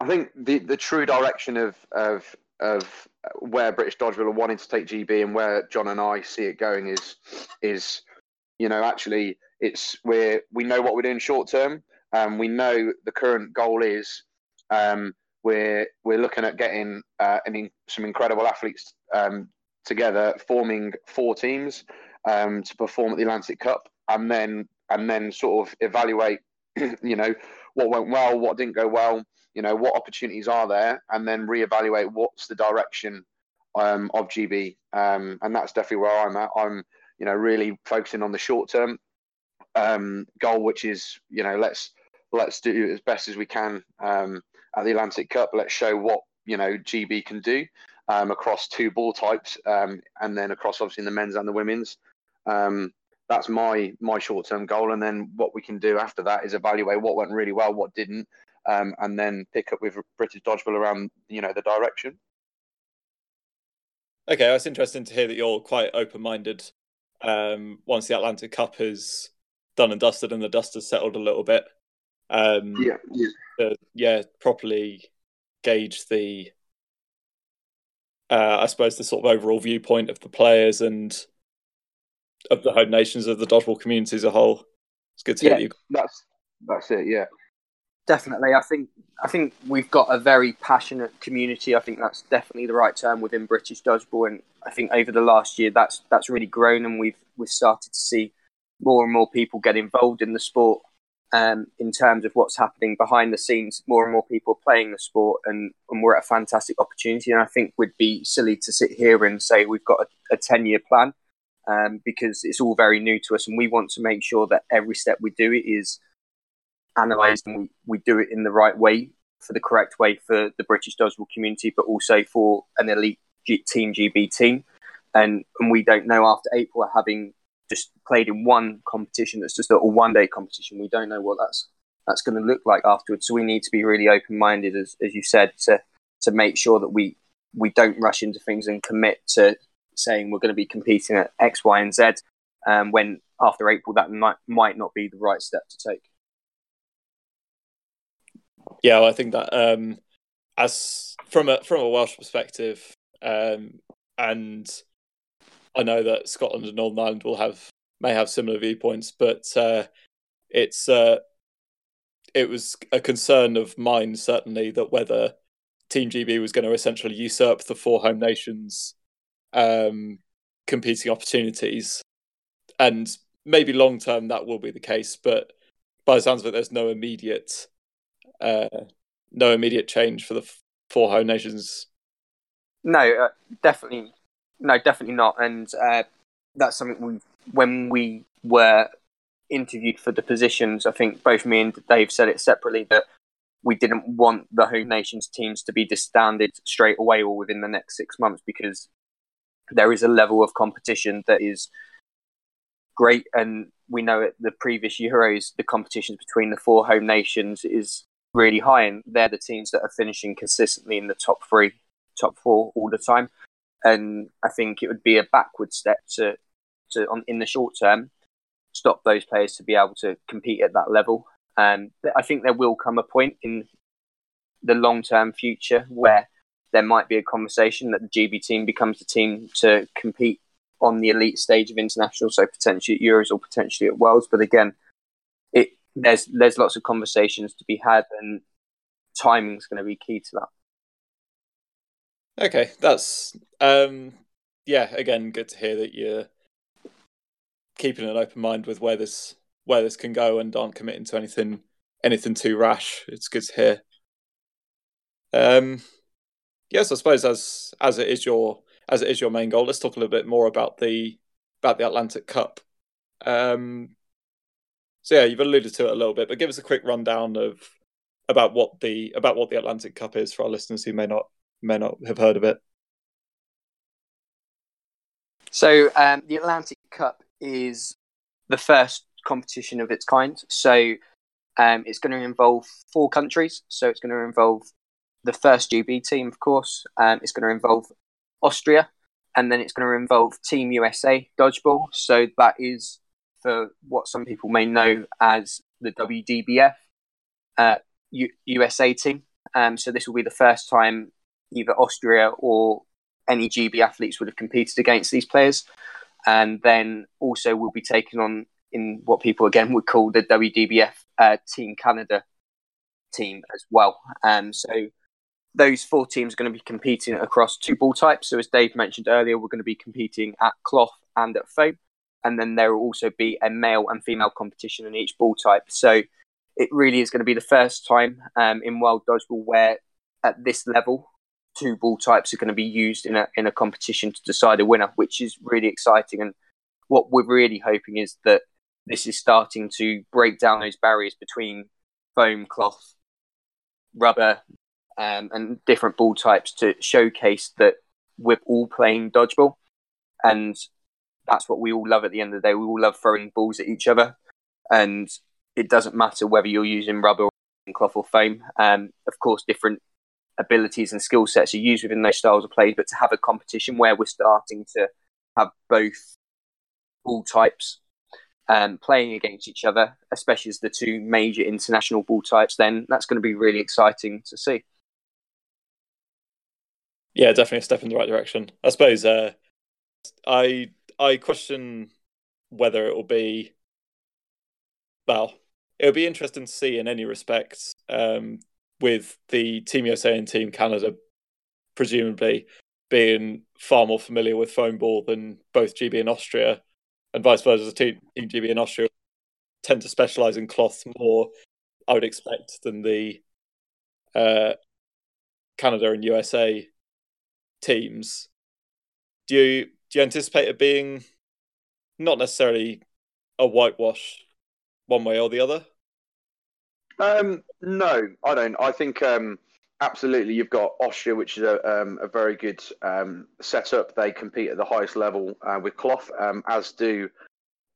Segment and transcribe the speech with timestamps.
[0.00, 3.08] I think the the true direction of of of
[3.40, 6.58] where British Dodgeball are wanting to take GB and where John and I see it
[6.58, 7.16] going is
[7.62, 8.02] is
[8.58, 11.82] you know actually it's we we know what we're doing short term.
[12.12, 14.22] Um, we know the current goal is
[14.70, 15.12] um,
[15.42, 19.48] we're we're looking at getting uh, an, some incredible athletes um,
[19.84, 21.84] together, forming four teams
[22.26, 26.40] um, to perform at the Atlantic Cup, and then and then sort of evaluate,
[27.02, 27.34] you know,
[27.74, 29.22] what went well, what didn't go well,
[29.54, 33.24] you know, what opportunities are there, and then reevaluate what's the direction
[33.74, 36.50] um, of GB, um, and that's definitely where I'm at.
[36.56, 36.84] I'm,
[37.18, 38.98] you know, really focusing on the short term
[39.74, 41.92] um, goal, which is, you know, let's
[42.32, 44.42] let's do as best as we can um,
[44.76, 45.50] at the Atlantic Cup.
[45.52, 47.66] Let's show what you know GB can do
[48.08, 51.98] um, across two ball types, um, and then across obviously the men's and the women's.
[52.46, 52.92] Um,
[53.28, 56.54] that's my my short term goal, and then what we can do after that is
[56.54, 58.28] evaluate what went really well, what didn't,
[58.68, 62.18] um, and then pick up with British dodgeball around you know the direction.
[64.28, 66.70] Okay, that's interesting to hear that you're quite open minded.
[67.22, 69.30] Um, once the Atlantic Cup is
[69.76, 71.64] done and dusted and the dust has settled a little bit,
[72.28, 73.28] um, yeah, yeah.
[73.58, 75.04] To, yeah, properly
[75.62, 76.50] gauge the,
[78.28, 81.16] uh, I suppose, the sort of overall viewpoint of the players and
[82.50, 84.64] of the home nations of the dodgeball community as a whole.
[85.14, 85.70] It's good to yeah, hear you.
[85.90, 86.24] That's
[86.66, 87.06] that's it.
[87.06, 87.24] Yeah,
[88.06, 88.54] definitely.
[88.54, 88.88] I think
[89.22, 91.74] I think we've got a very passionate community.
[91.74, 95.20] I think that's definitely the right term within British dodgeball, and I think over the
[95.20, 98.32] last year that's that's really grown, and we've we've started to see
[98.80, 100.82] more and more people get involved in the sport
[101.32, 103.82] um, in terms of what's happening behind the scenes.
[103.86, 107.32] More and more people playing the sport, and, and we're at a fantastic opportunity.
[107.32, 110.66] And I think we'd be silly to sit here and say we've got a 10
[110.66, 111.14] year plan
[111.66, 113.48] um, because it's all very new to us.
[113.48, 116.00] And we want to make sure that every step we do it is
[116.96, 120.50] analysed and we, we do it in the right way for the correct way for
[120.56, 124.64] the British dodgeball community, but also for an elite G- Team GB team.
[125.14, 127.32] And, and we don't know after April having
[127.68, 130.78] just played in one competition that's just a one day competition.
[130.78, 131.68] We don't know what that's
[132.06, 133.26] that's going to look like afterwards.
[133.26, 135.80] So we need to be really open minded, as as you said, to
[136.22, 137.16] to make sure that we
[137.54, 139.56] we don't rush into things and commit to
[139.96, 142.12] saying we're going to be competing at X, Y, and Z.
[142.66, 146.02] Um, when after April that might might not be the right step to take.
[148.82, 149.98] Yeah, well, I think that um,
[150.56, 153.80] as from a from a Welsh perspective, um,
[154.18, 154.68] and
[155.76, 157.68] I know that Scotland and Northern Ireland will have
[158.00, 159.84] may have similar viewpoints, but uh,
[160.50, 161.18] it's uh,
[162.34, 165.34] it was a concern of mine certainly that whether
[165.88, 168.94] Team GB was going to essentially usurp the four home nations
[169.52, 170.18] um,
[170.66, 172.02] competing opportunities,
[172.78, 173.08] and
[173.44, 175.52] maybe long term that will be the case, but
[176.04, 177.66] by the sounds of it, there's no immediate
[178.40, 178.68] uh,
[179.32, 180.50] no immediate change for the
[180.90, 181.86] four home nations.
[182.84, 183.28] No, uh,
[183.62, 184.12] definitely,
[184.60, 186.04] no, definitely not, and uh,
[186.54, 187.20] that's something we
[187.52, 188.88] when we were
[189.50, 190.86] interviewed for the positions.
[190.86, 193.04] I think both me and Dave said it separately that
[193.62, 197.68] we didn't want the home nations teams to be disbanded straight away or within the
[197.68, 198.88] next six months because
[199.70, 201.68] there is a level of competition that is
[202.96, 207.64] great and we know at the previous euros the competitions between the four home nations
[207.64, 208.04] is
[208.34, 211.72] really high and they're the teams that are finishing consistently in the top three
[212.20, 213.28] top four all the time.
[213.84, 216.36] And i think it would be a backward step to
[216.92, 218.10] to on in the short term
[218.72, 221.26] stop those players to be able to compete at that level.
[221.56, 223.68] And i think there will come a point in
[224.62, 226.28] the long term future where
[226.72, 230.40] there might be a conversation that the GB team becomes the team to compete
[230.80, 234.28] on the elite stage of international, so potentially at Euros or potentially at Worlds.
[234.30, 234.74] But again,
[235.52, 238.40] it there's there's lots of conversations to be had, and
[239.20, 240.48] timing is going to be key to that.
[242.46, 244.12] Okay, that's um,
[244.66, 244.94] yeah.
[244.94, 246.26] Again, good to hear that you're
[247.78, 251.16] keeping an open mind with where this where this can go and aren't committing to
[251.16, 251.60] anything
[252.04, 253.04] anything too rash.
[253.08, 253.82] It's good to hear.
[255.32, 255.82] Um,
[256.70, 259.78] yes, I suppose as as it is your as it is your main goal, let's
[259.78, 261.18] talk a little bit more about the
[261.62, 262.60] about the Atlantic Cup.
[263.24, 263.90] Um,
[265.02, 267.36] so yeah, you've alluded to it a little bit, but give us a quick rundown
[267.36, 267.60] of
[268.28, 271.28] about what the about what the Atlantic Cup is for our listeners who may not
[271.62, 272.58] may not have heard of it.
[275.50, 277.96] So um, the Atlantic Cup is
[278.48, 280.36] the first competition of its kind.
[280.48, 280.94] So
[281.56, 283.62] um, it's going to involve four countries.
[283.68, 284.62] So it's going to involve
[285.26, 286.84] the first GB team, of course.
[286.96, 287.86] Um, it's going to involve
[288.42, 288.88] Austria,
[289.36, 291.86] and then it's going to involve Team USA dodgeball.
[291.92, 293.00] So that is
[293.42, 296.74] for what some people may know as the WDBF
[297.58, 297.76] uh,
[298.10, 299.22] U- USA team.
[299.54, 301.12] Um, so this will be the first time
[301.52, 302.82] either Austria or
[303.28, 305.64] any GB athletes would have competed against these players.
[306.26, 310.92] And then also we'll be taken on in what people again would call the WDBF
[311.18, 312.24] uh, Team Canada
[313.14, 313.98] team as well.
[314.22, 314.70] Um, so
[315.56, 318.28] those four teams are going to be competing across two ball types.
[318.28, 321.78] So, as Dave mentioned earlier, we're going to be competing at cloth and at foam.
[322.22, 325.62] And then there will also be a male and female competition in each ball type.
[325.68, 326.02] So,
[326.56, 329.78] it really is going to be the first time um, in World Dodgeball where,
[330.22, 331.10] at this level,
[331.58, 334.60] two ball types are going to be used in a, in a competition to decide
[334.60, 336.20] a winner, which is really exciting.
[336.20, 336.34] And
[336.88, 338.42] what we're really hoping is that
[338.86, 341.64] this is starting to break down those barriers between
[342.14, 342.94] foam, cloth,
[343.94, 344.40] rubber,
[344.98, 347.74] um, and different ball types to showcase that
[348.18, 349.54] we're all playing dodgeball,
[350.22, 350.56] and
[351.26, 352.04] that's what we all love.
[352.04, 354.16] At the end of the day, we all love throwing balls at each other,
[354.70, 355.08] and
[355.54, 357.30] it doesn't matter whether you're using rubber, or
[357.74, 358.42] cloth, or foam.
[358.58, 359.82] Um, of course, different
[360.38, 363.18] abilities and skill sets are used within those styles of play, but to have a
[363.18, 364.88] competition where we're starting to
[365.36, 366.16] have both
[367.04, 367.80] ball types
[368.48, 373.06] um, playing against each other, especially as the two major international ball types, then that's
[373.06, 374.64] going to be really exciting to see
[377.16, 378.50] yeah, definitely a step in the right direction.
[378.62, 379.32] I suppose uh,
[380.26, 380.68] I
[380.98, 381.90] I question
[382.50, 383.54] whether it will be
[385.08, 385.32] well.
[385.78, 388.40] It'll be interesting to see in any respect um,
[388.80, 390.94] with the Team USA and Team Canada
[391.74, 392.46] presumably
[392.90, 396.60] being far more familiar with foam ball than both GB and Austria,
[397.14, 397.72] and vice versa.
[397.72, 398.88] Team, team GB and Austria
[399.62, 401.30] tend to specialize in cloth more,
[401.88, 403.22] I would expect, than the
[404.14, 404.52] uh,
[405.56, 406.66] Canada and USA
[407.60, 408.28] teams,
[409.26, 411.04] do you do you anticipate it being
[411.98, 412.82] not necessarily
[413.38, 414.24] a whitewash
[414.86, 415.64] one way or the other?
[416.98, 418.56] Um, no, I don't.
[418.58, 419.38] I think um,
[419.80, 423.94] absolutely you've got Austria, which is a, um, a very good um, setup.
[423.94, 427.10] They compete at the highest level uh, with cloth, um, as do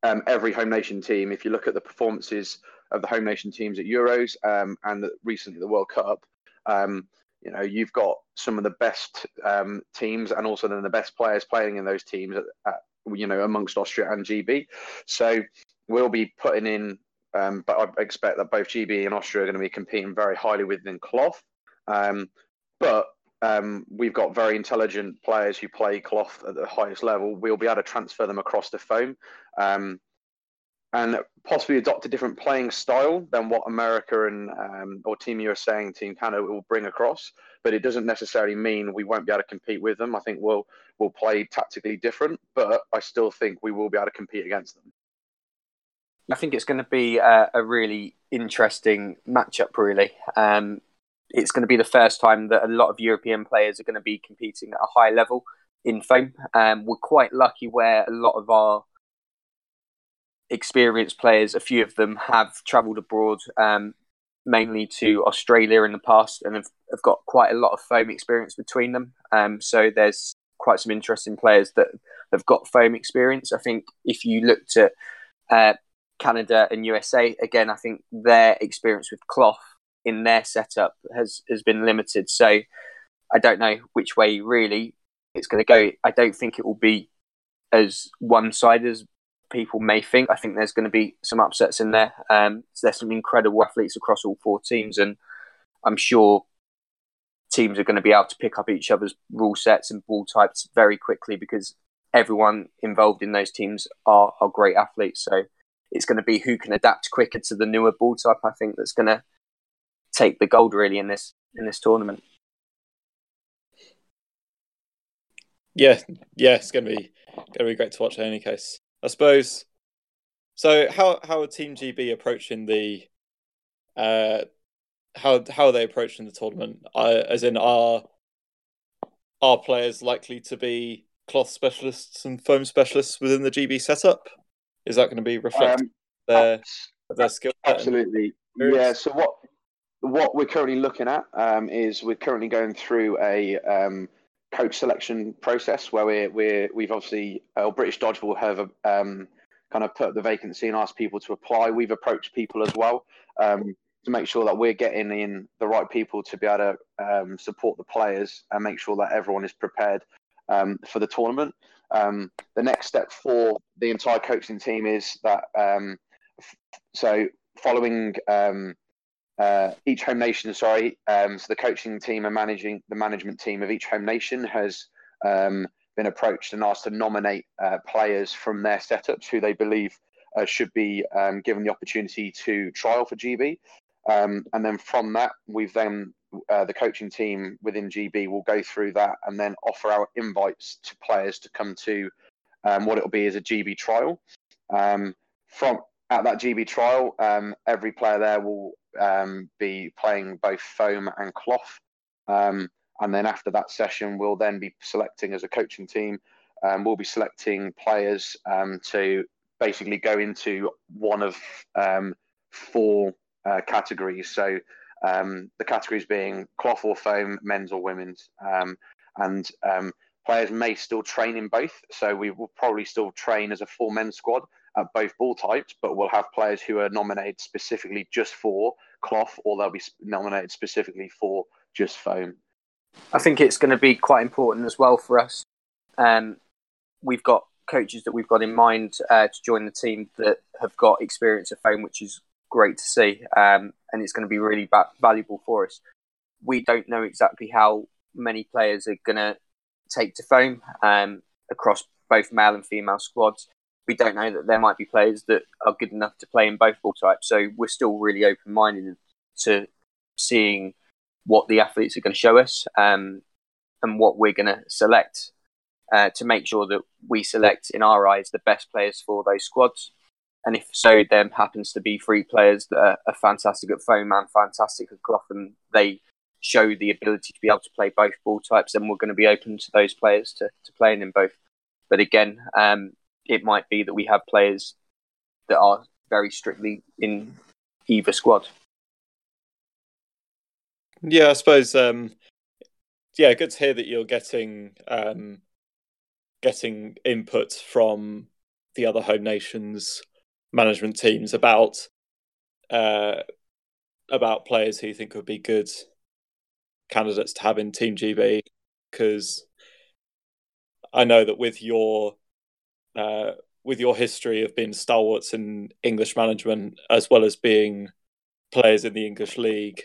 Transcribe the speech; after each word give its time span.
um, 0.03 0.23
every 0.27 0.53
home 0.53 0.71
nation 0.71 1.01
team. 1.03 1.33
If 1.33 1.45
you 1.45 1.51
look 1.51 1.69
at 1.69 1.75
the 1.75 1.81
performances 1.81 2.59
of 2.93 3.03
the 3.03 3.09
home 3.09 3.25
nation 3.25 3.51
teams 3.51 3.79
at 3.79 3.85
Euros 3.85 4.37
um, 4.45 4.77
and 4.85 5.03
the, 5.03 5.11
recently 5.25 5.61
the 5.61 5.69
World 5.69 5.89
Cup. 5.89 6.25
You 7.43 7.53
know, 7.53 7.63
you've 7.63 7.93
got 7.93 8.17
some 8.35 8.59
of 8.59 8.65
the 8.65 8.75
best 8.81 9.27
um, 9.45 9.83
teams 9.95 10.31
and 10.31 10.47
also 10.47 10.69
then 10.69 10.83
the 10.83 10.91
best 10.91 11.17
players 11.17 11.45
playing 11.45 11.77
in 11.77 11.85
those 11.85 12.05
teams 12.05 12.37
at, 12.37 12.45
at, 12.67 12.81
you 13.15 13.27
know 13.27 13.43
amongst 13.43 13.79
Austria 13.79 14.13
and 14.13 14.25
GB. 14.25 14.67
So 15.07 15.43
we'll 15.89 16.09
be 16.09 16.33
putting 16.39 16.67
in. 16.67 16.99
Um, 17.33 17.63
but 17.65 17.79
I 17.79 18.03
expect 18.03 18.39
that 18.39 18.51
both 18.51 18.69
GB 18.69 19.05
and 19.05 19.15
Austria 19.15 19.45
are 19.45 19.47
going 19.47 19.55
to 19.55 19.61
be 19.61 19.69
competing 19.69 20.15
very 20.15 20.35
highly 20.35 20.65
within 20.65 20.99
cloth. 20.99 21.41
Um, 21.87 22.29
but 22.81 23.07
um, 23.43 23.87
we've 23.89 24.13
got 24.13 24.35
very 24.35 24.57
intelligent 24.57 25.23
players 25.23 25.57
who 25.57 25.69
play 25.69 26.01
cloth 26.01 26.43
at 26.47 26.57
the 26.57 26.67
highest 26.67 27.03
level. 27.03 27.37
We'll 27.37 27.57
be 27.57 27.67
able 27.67 27.77
to 27.77 27.83
transfer 27.83 28.27
them 28.27 28.39
across 28.39 28.71
the 28.71 28.79
foam 28.79 29.17
um, 29.59 30.01
and 30.93 31.19
possibly 31.45 31.77
adopt 31.77 32.05
a 32.05 32.09
different 32.09 32.39
playing 32.39 32.71
style 32.71 33.27
than 33.31 33.49
what 33.49 33.63
America 33.67 34.27
and 34.27 34.51
um, 34.51 35.03
or 35.05 35.17
Team 35.17 35.41
USA 35.41 35.79
and 35.79 35.95
Team 35.95 36.15
Canada 36.15 36.43
will 36.43 36.65
bring 36.69 36.87
across. 36.87 37.33
But 37.63 37.75
it 37.75 37.83
doesn't 37.83 38.07
necessarily 38.07 38.57
mean 38.57 38.93
we 38.93 39.05
won't 39.05 39.27
be 39.27 39.33
able 39.33 39.43
to 39.43 39.49
compete 39.49 39.81
with 39.81 39.99
them. 39.99 40.17
I 40.17 40.21
think 40.21 40.39
we'll 40.41 40.67
we'll 40.99 41.11
play 41.11 41.45
tactically 41.45 41.97
different, 41.97 42.41
but 42.55 42.83
I 42.93 43.01
still 43.01 43.31
think 43.31 43.59
we 43.63 43.71
will 43.71 43.89
be 43.89 43.99
able 43.99 44.07
to 44.07 44.13
compete 44.13 44.47
against 44.47 44.75
them. 44.75 44.93
I 46.31 46.37
think 46.37 46.55
it's 46.55 46.65
going 46.65 46.79
to 46.79 46.89
be 46.89 47.19
a, 47.19 47.51
a 47.55 47.63
really 47.63 48.17
interesting 48.31 49.17
matchup. 49.29 49.77
Really, 49.77 50.11
um, 50.37 50.81
it's 51.31 51.53
going 51.53 51.63
to 51.63 51.69
be 51.69 51.77
the 51.77 51.85
first 51.85 52.21
time 52.21 52.49
that 52.49 52.65
a 52.65 52.69
lot 52.69 52.89
of 52.89 52.99
European 52.99 53.45
players 53.45 53.79
are 53.79 53.85
going 53.85 53.95
to 53.95 54.01
be 54.01 54.19
competing 54.19 54.73
at 54.73 54.81
a 54.81 54.99
high 54.99 55.11
level 55.11 55.45
in 55.85 56.03
foam. 56.03 56.35
Um, 56.53 56.85
we're 56.85 56.97
quite 56.97 57.33
lucky 57.33 57.69
where 57.69 58.05
a 58.05 58.11
lot 58.11 58.33
of 58.33 58.51
our 58.51 58.85
experienced 60.51 61.19
players, 61.19 61.55
a 61.55 61.61
few 61.61 61.83
of 61.83 61.95
them 61.95 62.17
have 62.17 62.63
travelled 62.65 62.99
abroad, 62.99 63.39
um, 63.57 63.95
mainly 64.45 64.87
to 64.87 65.25
Australia 65.25 65.83
in 65.85 65.93
the 65.93 65.99
past, 65.99 66.43
and 66.43 66.55
have, 66.57 66.67
have, 66.91 67.03
got 67.03 67.21
quite 67.27 67.53
a 67.53 67.59
lot 67.59 67.73
of 67.73 67.81
foam 67.81 68.11
experience 68.11 68.55
between 68.55 68.93
them. 68.93 69.13
Um, 69.33 69.61
so 69.61 69.91
there's 69.95 70.35
quite 70.59 70.81
some 70.81 70.93
interesting 70.93 71.37
players 71.37 71.73
that 71.77 71.89
have 72.33 72.45
got 72.47 72.69
foam 72.69 72.95
experience. 72.95 73.53
I 73.53 73.59
think 73.59 73.85
if 74.05 74.25
you 74.25 74.43
looked 74.43 74.77
at 74.77 74.93
uh, 75.51 75.75
Canada 76.19 76.69
and 76.71 76.85
USA, 76.87 77.37
again, 77.43 77.71
I 77.71 77.77
think 77.77 78.03
their 78.13 78.57
experience 78.61 79.11
with 79.11 79.27
cloth 79.27 79.61
in 80.05 80.25
their 80.25 80.45
setup 80.45 80.95
has 81.15 81.43
has 81.49 81.63
been 81.63 81.85
limited. 81.85 82.31
So 82.31 82.61
I 83.33 83.39
don't 83.39 83.59
know 83.59 83.79
which 83.93 84.17
way 84.17 84.41
really 84.41 84.95
it's 85.35 85.47
going 85.47 85.63
to 85.63 85.65
go. 85.65 85.93
I 86.05 86.11
don't 86.11 86.35
think 86.35 86.59
it 86.59 86.65
will 86.65 86.75
be 86.75 87.11
as 87.73 88.09
one 88.19 88.53
sided 88.53 88.89
as 88.89 89.05
people 89.51 89.81
may 89.81 90.01
think. 90.01 90.31
I 90.31 90.37
think 90.37 90.55
there's 90.55 90.73
going 90.73 90.85
to 90.85 90.91
be 90.91 91.17
some 91.23 91.41
upsets 91.41 91.81
in 91.81 91.91
there. 91.91 92.13
Um, 92.31 92.65
there's 92.83 92.99
some 92.99 93.13
incredible 93.13 93.63
athletes 93.65 93.97
across 93.97 94.25
all 94.25 94.39
four 94.43 94.61
teams, 94.61 94.99
and 94.99 95.17
I'm 95.85 95.97
sure 95.97 96.45
teams 97.53 97.79
are 97.79 97.85
going 97.85 97.97
to 97.97 98.03
be 98.03 98.13
able 98.13 98.27
to 98.27 98.37
pick 98.37 98.59
up 98.59 98.71
each 98.71 98.91
other's 98.91 99.15
rule 99.33 99.57
sets 99.57 99.91
and 99.91 100.07
ball 100.07 100.25
types 100.25 100.69
very 100.75 100.97
quickly 100.97 101.37
because 101.37 101.75
everyone 102.15 102.69
involved 102.83 103.23
in 103.23 103.33
those 103.33 103.51
teams 103.51 103.89
are, 104.07 104.33
are 104.41 104.49
great 104.49 104.77
athletes. 104.77 105.25
So 105.25 105.43
it's 105.91 106.05
going 106.05 106.17
to 106.17 106.23
be 106.23 106.39
who 106.39 106.57
can 106.57 106.73
adapt 106.73 107.11
quicker 107.11 107.41
to 107.41 107.55
the 107.55 107.67
newer 107.67 107.93
ball 107.93 108.17
type. 108.17 108.37
I 108.45 108.51
think 108.59 108.77
that's 108.77 108.93
going 108.93 109.07
to 109.07 109.23
take 110.13 110.39
the 110.39 110.47
gold 110.47 110.75
really 110.75 110.99
in 110.99 111.09
this 111.09 111.35
in 111.55 111.67
this 111.67 111.81
tournament. 111.81 112.23
Yeah, 115.75 116.01
yeah, 116.37 116.57
it's 116.57 116.71
going 116.71 116.85
to 116.85 116.91
be 116.91 117.13
going 117.37 117.59
to 117.59 117.65
be 117.65 117.75
great 117.75 117.93
to 117.93 118.03
watch 118.03 118.19
in 118.19 118.25
any 118.25 118.41
case. 118.41 118.81
I 119.03 119.09
suppose. 119.09 119.65
So 120.55 120.91
how 120.91 121.21
how 121.23 121.43
are 121.43 121.47
Team 121.47 121.75
GB 121.75 122.13
approaching 122.13 122.67
the 122.67 123.03
uh 123.97 124.45
how 125.17 125.45
how 125.51 125.67
are 125.67 125.73
they 125.73 125.85
approaching 125.85 126.27
the 126.27 126.33
tournament? 126.33 126.81
Uh, 126.95 127.23
as 127.29 127.43
in 127.43 127.57
are 127.57 128.05
are 129.43 129.59
players 129.59 130.03
likely 130.03 130.41
to 130.41 130.57
be 130.57 131.07
cloth 131.29 131.49
specialists 131.49 132.25
and 132.25 132.45
foam 132.45 132.65
specialists 132.65 133.21
within 133.21 133.43
the 133.43 133.51
GB 133.51 133.81
setup? 133.81 134.29
Is 134.87 134.97
that 134.97 135.07
going 135.07 135.17
to 135.17 135.23
be 135.23 135.39
reflected 135.39 135.87
um, 135.87 135.91
their 136.27 136.63
their 137.17 137.29
skill? 137.29 137.53
Absolutely. 137.67 138.35
Yeah. 138.59 138.93
So 138.93 139.13
what 139.13 139.31
what 140.01 140.35
we're 140.35 140.47
currently 140.47 140.79
looking 140.79 141.09
at 141.09 141.25
um, 141.35 141.69
is 141.69 142.03
we're 142.03 142.17
currently 142.17 142.49
going 142.49 142.75
through 142.75 143.19
a 143.23 143.59
um, 143.61 144.09
coach 144.53 144.79
selection 144.79 145.35
process 145.41 145.93
where 145.93 146.07
we're, 146.07 146.31
we're 146.31 146.69
we've 146.75 146.91
obviously 146.91 147.43
uh, 147.57 147.71
British 147.71 147.99
Dodgeball 147.99 148.37
have 148.37 148.59
um, 148.85 149.29
kind 149.73 149.85
of 149.85 149.95
put 149.95 150.15
the 150.15 150.23
vacancy 150.23 150.69
and 150.69 150.77
asked 150.77 150.97
people 150.97 151.21
to 151.21 151.33
apply. 151.33 151.71
We've 151.71 151.91
approached 151.91 152.35
people 152.35 152.63
as 152.63 152.75
well 152.75 153.05
um, 153.41 153.77
to 154.05 154.11
make 154.11 154.27
sure 154.27 154.45
that 154.45 154.57
we're 154.57 154.73
getting 154.73 155.11
in 155.11 155.49
the 155.61 155.69
right 155.69 155.89
people 155.89 156.23
to 156.25 156.37
be 156.37 156.47
able 156.47 156.75
to 156.99 157.05
um, 157.05 157.39
support 157.39 157.77
the 157.77 157.85
players 157.85 158.45
and 158.51 158.65
make 158.65 158.79
sure 158.79 158.97
that 158.97 159.13
everyone 159.13 159.45
is 159.45 159.53
prepared 159.53 160.03
um, 160.49 160.79
for 160.87 160.99
the 160.99 161.07
tournament. 161.07 161.55
Um, 161.93 162.31
the 162.55 162.63
next 162.63 162.87
step 162.87 163.13
for 163.13 163.59
the 163.79 163.91
entire 163.91 164.19
coaching 164.19 164.59
team 164.59 164.87
is 164.87 165.19
that 165.23 165.45
f- 165.57 166.55
so 166.95 167.27
following 167.59 168.15
uh, 169.41 169.73
each 169.87 170.03
home 170.03 170.19
nation, 170.19 170.53
sorry, 170.53 170.99
um, 171.07 171.39
so 171.39 171.47
the 171.49 171.57
coaching 171.57 171.99
team 171.99 172.27
and 172.27 172.35
managing 172.35 172.83
the 172.91 172.95
management 172.95 173.41
team 173.41 173.63
of 173.63 173.71
each 173.71 173.87
home 173.87 174.05
nation 174.05 174.45
has 174.45 174.87
um, 175.25 175.67
been 175.97 176.07
approached 176.07 176.53
and 176.53 176.63
asked 176.63 176.85
to 176.85 176.91
nominate 176.91 177.47
uh, 177.63 177.79
players 177.89 178.35
from 178.35 178.63
their 178.63 178.77
setups 178.77 179.25
who 179.25 179.41
they 179.41 179.55
believe 179.55 179.99
uh, 180.37 180.45
should 180.45 180.71
be 180.75 181.03
um, 181.19 181.41
given 181.41 181.65
the 181.65 181.71
opportunity 181.71 182.31
to 182.31 182.71
trial 182.73 183.07
for 183.07 183.17
GB. 183.17 183.59
Um, 184.11 184.45
and 184.53 184.63
then 184.63 184.77
from 184.77 185.15
that, 185.15 185.33
we've 185.47 185.73
then 185.73 186.13
uh, 186.51 186.67
the 186.67 186.75
coaching 186.75 187.09
team 187.09 187.59
within 187.63 187.89
GB 187.89 188.29
will 188.29 188.43
go 188.43 188.63
through 188.63 188.93
that 188.93 189.17
and 189.27 189.41
then 189.41 189.55
offer 189.67 189.91
out 189.91 190.09
invites 190.17 190.81
to 190.83 190.95
players 191.03 191.39
to 191.39 191.51
come 191.51 191.75
to 191.77 192.11
um, 192.65 192.85
what 192.85 192.99
it 192.99 193.05
will 193.05 193.11
be 193.11 193.27
as 193.27 193.37
a 193.37 193.41
GB 193.41 193.79
trial. 193.79 194.21
Um, 194.69 195.15
from 195.49 195.79
at 196.11 196.25
that 196.25 196.41
GB 196.41 196.67
trial, 196.67 197.15
um, 197.19 197.55
every 197.67 197.93
player 197.93 198.19
there 198.19 198.41
will 198.41 198.73
um, 198.99 199.49
be 199.59 199.93
playing 199.99 200.39
both 200.43 200.61
foam 200.61 201.11
and 201.19 201.33
cloth. 201.35 201.81
Um, 202.29 202.69
and 203.01 203.15
then 203.15 203.27
after 203.27 203.51
that 203.53 203.71
session, 203.71 204.19
we'll 204.19 204.37
then 204.37 204.59
be 204.59 204.75
selecting 204.81 205.33
as 205.33 205.45
a 205.45 205.49
coaching 205.49 205.87
team. 205.87 206.19
Um, 206.63 206.85
we'll 206.85 206.97
be 206.97 207.05
selecting 207.05 207.73
players 207.83 208.37
um, 208.51 208.81
to 208.91 209.25
basically 209.59 209.97
go 209.97 210.19
into 210.19 210.71
one 210.93 211.23
of 211.23 211.37
um, 211.75 212.15
four 212.51 213.15
uh, 213.47 213.61
categories. 213.67 214.31
So 214.31 214.59
the 215.03 215.65
categories 215.67 216.05
being 216.05 216.47
cloth 216.59 216.85
or 216.85 216.95
foam, 216.95 217.39
men's 217.43 217.73
or 217.73 217.83
women's. 217.83 218.29
and 219.17 219.51
players 220.27 220.51
may 220.51 220.75
still 220.75 221.03
train 221.03 221.37
in 221.37 221.49
both. 221.49 221.73
So 221.91 222.15
we 222.15 222.31
will 222.31 222.53
probably 222.57 222.85
still 222.85 223.11
train 223.13 223.53
as 223.53 223.63
a 223.63 223.67
four 223.67 223.91
men 223.91 224.13
squad 224.13 224.43
at 224.77 224.87
both 224.95 225.17
ball 225.19 225.35
types, 225.35 225.75
but 225.83 225.97
we'll 225.97 226.09
have 226.09 226.33
players 226.33 226.61
who 226.61 226.79
are 226.79 226.89
nominated 226.89 227.41
specifically 227.41 228.09
just 228.13 228.35
for 228.35 228.75
cloth, 229.03 229.39
or 229.45 229.57
they'll 229.57 229.71
be 229.71 229.83
nominated 230.01 230.51
specifically 230.51 231.09
for 231.09 231.45
just 231.75 231.97
foam. 231.97 232.37
I 233.13 233.19
think 233.19 233.41
it's 233.41 233.57
going 233.57 233.71
to 233.71 233.77
be 233.77 233.95
quite 233.95 234.23
important 234.23 234.67
as 234.67 234.79
well 234.79 234.97
for 234.97 235.19
us. 235.19 235.45
Um, 235.99 236.37
we've 237.03 237.23
got 237.23 237.45
coaches 237.69 238.05
that 238.05 238.13
we've 238.13 238.29
got 238.29 238.43
in 238.43 238.55
mind 238.55 238.95
uh, 239.09 239.29
to 239.29 239.43
join 239.45 239.65
the 239.65 239.71
team 239.71 240.11
that 240.19 240.39
have 240.61 240.77
got 240.77 241.01
experience 241.01 241.53
of 241.53 241.61
foam, 241.61 241.83
which 241.83 242.03
is 242.03 242.21
great 242.51 242.79
to 242.79 242.83
see, 242.83 243.23
um, 243.37 243.73
and 243.93 244.03
it's 244.03 244.13
going 244.13 244.25
to 244.25 244.29
be 244.29 244.39
really 244.39 244.69
ba- 244.71 244.91
valuable 245.01 245.41
for 245.47 245.67
us. 245.67 245.81
We 246.45 246.65
don't 246.65 246.89
know 246.89 247.03
exactly 247.03 247.51
how 247.53 247.87
many 248.15 248.45
players 248.45 248.87
are 248.87 248.97
going 249.05 249.17
to 249.17 249.37
take 249.89 250.15
to 250.15 250.23
foam 250.23 250.63
um, 250.83 251.23
across 251.51 251.85
both 252.09 252.33
male 252.33 252.55
and 252.55 252.67
female 252.67 252.99
squads 252.99 253.49
we 253.87 253.95
don't 253.95 254.15
know 254.15 254.31
that 254.31 254.47
there 254.47 254.59
might 254.59 254.77
be 254.77 254.85
players 254.85 255.25
that 255.29 255.43
are 255.67 255.77
good 255.79 255.93
enough 255.93 256.17
to 256.19 256.27
play 256.27 256.47
in 256.47 256.57
both 256.57 256.81
ball 256.83 256.93
types. 256.93 257.29
So 257.29 257.49
we're 257.57 257.69
still 257.69 257.99
really 257.99 258.25
open 258.25 258.53
minded 258.53 258.97
to 259.41 259.67
seeing 260.17 260.75
what 261.27 261.49
the 261.49 261.61
athletes 261.61 261.97
are 261.97 262.01
going 262.01 262.13
to 262.13 262.19
show 262.19 262.39
us 262.39 262.67
um, 262.79 263.23
and 263.83 263.99
what 263.99 264.19
we're 264.19 264.33
going 264.33 264.47
to 264.47 264.61
select 264.69 265.33
uh, 265.93 266.11
to 266.15 266.25
make 266.25 266.47
sure 266.47 266.67
that 266.67 266.83
we 267.09 267.23
select, 267.23 267.71
in 267.71 267.83
our 267.83 268.07
eyes, 268.07 268.31
the 268.31 268.39
best 268.47 268.71
players 268.71 269.03
for 269.05 269.25
those 269.25 269.45
squads. 269.45 269.93
And 270.45 270.57
if 270.57 270.67
so, 270.73 271.03
there 271.11 271.29
happens 271.37 271.73
to 271.73 271.81
be 271.81 271.99
three 271.99 272.23
players 272.23 272.67
that 272.71 272.79
are, 272.79 272.99
are 273.07 273.15
fantastic 273.15 273.71
at 273.71 273.83
foam 273.83 274.13
and 274.13 274.31
fantastic 274.31 274.91
at 274.93 275.03
cloth, 275.03 275.25
and 275.31 275.53
they 275.75 276.01
show 276.41 276.75
the 276.75 276.91
ability 276.91 277.33
to 277.33 277.41
be 277.41 277.49
able 277.49 277.61
to 277.61 277.71
play 277.75 277.93
both 277.95 278.15
ball 278.25 278.41
types, 278.41 278.73
then 278.73 278.89
we're 278.89 278.97
going 278.97 279.09
to 279.09 279.15
be 279.15 279.27
open 279.27 279.59
to 279.59 279.71
those 279.73 279.95
players 279.95 280.33
to, 280.33 280.49
to 280.65 280.73
playing 280.73 281.03
in 281.03 281.11
both. 281.11 281.33
But 281.91 282.01
again, 282.01 282.39
um, 282.57 282.93
it 283.31 283.45
might 283.45 283.69
be 283.69 283.85
that 283.85 283.95
we 283.95 284.07
have 284.07 284.23
players 284.29 284.75
that 285.49 285.59
are 285.59 285.85
very 286.11 286.31
strictly 286.31 286.83
in 286.99 287.37
either 287.87 288.13
squad. 288.13 288.49
Yeah, 291.01 291.31
I 291.31 291.33
suppose. 291.35 291.75
Um, 291.75 292.11
yeah, 293.17 293.33
good 293.35 293.51
to 293.51 293.59
hear 293.59 293.75
that 293.75 293.87
you're 293.87 294.05
getting 294.05 294.73
um, 294.89 295.39
getting 296.43 296.97
input 297.05 297.53
from 297.53 298.27
the 298.75 298.87
other 298.87 299.01
home 299.01 299.23
nations 299.23 300.03
management 300.53 300.97
teams 300.97 301.33
about 301.33 301.89
uh, 302.69 303.17
about 304.11 304.45
players 304.45 304.81
who 304.81 304.89
you 304.89 304.95
think 304.95 305.15
would 305.15 305.25
be 305.25 305.39
good 305.39 305.69
candidates 306.89 307.33
to 307.35 307.43
have 307.43 307.59
in 307.59 307.71
Team 307.71 307.95
GB 307.95 308.41
because 308.91 309.45
I 310.93 311.05
know 311.05 311.25
that 311.25 311.39
with 311.39 311.63
your 311.63 312.17
uh, 312.97 313.33
with 313.65 313.81
your 313.81 313.97
history 313.97 314.43
of 314.43 314.57
being 314.57 314.73
stalwarts 314.73 315.35
in 315.35 315.71
English 315.83 316.17
management 316.17 316.81
as 316.89 317.09
well 317.11 317.25
as 317.25 317.37
being 317.37 317.89
players 318.53 318.85
in 318.85 318.95
the 318.95 319.07
English 319.07 319.39
league, 319.39 319.83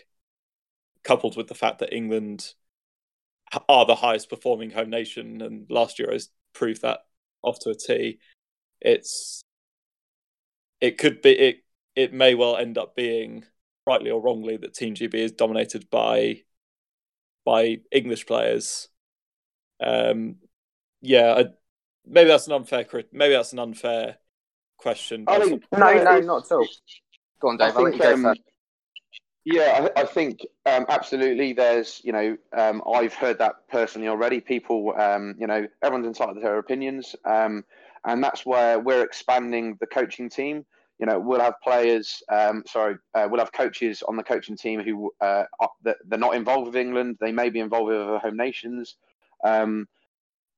coupled 1.04 1.36
with 1.36 1.48
the 1.48 1.54
fact 1.54 1.78
that 1.78 1.94
England 1.94 2.54
are 3.68 3.86
the 3.86 3.94
highest 3.94 4.28
performing 4.28 4.70
home 4.70 4.90
nation, 4.90 5.40
and 5.40 5.66
last 5.70 5.98
year 5.98 6.10
has 6.10 6.30
proved 6.52 6.82
that 6.82 7.00
off 7.42 7.58
to 7.60 7.70
a 7.70 7.74
T. 7.74 8.18
It's 8.80 9.42
it 10.80 10.98
could 10.98 11.22
be 11.22 11.30
it 11.30 11.56
it 11.94 12.12
may 12.12 12.34
well 12.34 12.56
end 12.56 12.76
up 12.78 12.94
being 12.96 13.44
rightly 13.86 14.10
or 14.10 14.20
wrongly 14.20 14.56
that 14.56 14.74
Team 14.74 14.94
GB 14.94 15.14
is 15.14 15.32
dominated 15.32 15.88
by 15.90 16.42
by 17.44 17.78
English 17.92 18.26
players. 18.26 18.88
Um, 19.80 20.36
yeah, 21.00 21.34
I, 21.34 21.44
maybe 22.06 22.28
that's 22.28 22.46
an 22.46 22.52
unfair 22.52 22.86
maybe 23.12 23.34
that's 23.34 23.52
an 23.52 23.58
unfair 23.58 24.18
question. 24.76 25.24
I 25.26 25.40
think, 25.40 25.64
no, 25.72 25.92
no, 25.92 26.20
not 26.20 26.46
at 26.46 26.52
all. 26.52 26.66
Go 27.40 27.48
on, 27.48 27.56
Dave. 27.56 27.76
I 27.76 27.90
think, 27.90 28.04
um, 28.04 28.34
yeah, 29.44 29.88
I, 29.96 30.00
I 30.00 30.04
think 30.04 30.40
um, 30.66 30.86
absolutely. 30.88 31.52
There's, 31.52 32.00
you 32.04 32.12
know, 32.12 32.36
um, 32.56 32.82
I've 32.92 33.14
heard 33.14 33.38
that 33.38 33.68
personally 33.68 34.08
already. 34.08 34.40
People, 34.40 34.94
um, 34.98 35.34
you 35.38 35.46
know, 35.46 35.66
everyone's 35.82 36.06
entitled 36.06 36.36
to 36.36 36.40
their 36.40 36.58
opinions, 36.58 37.14
um, 37.24 37.64
and 38.04 38.22
that's 38.22 38.44
where 38.44 38.78
we're 38.78 39.04
expanding 39.04 39.76
the 39.80 39.86
coaching 39.86 40.28
team. 40.28 40.64
You 40.98 41.06
know, 41.06 41.20
we'll 41.20 41.40
have 41.40 41.54
players. 41.62 42.22
Um, 42.28 42.64
sorry, 42.66 42.96
uh, 43.14 43.28
we'll 43.30 43.40
have 43.40 43.52
coaches 43.52 44.02
on 44.08 44.16
the 44.16 44.22
coaching 44.22 44.56
team 44.56 44.82
who 44.82 45.12
uh, 45.20 45.44
are, 45.60 45.70
they're 45.82 46.18
not 46.18 46.34
involved 46.34 46.66
with 46.66 46.76
England. 46.76 47.18
They 47.20 47.32
may 47.32 47.50
be 47.50 47.60
involved 47.60 47.88
with 47.88 48.00
other 48.00 48.18
home 48.18 48.36
nations, 48.36 48.96
um, 49.44 49.86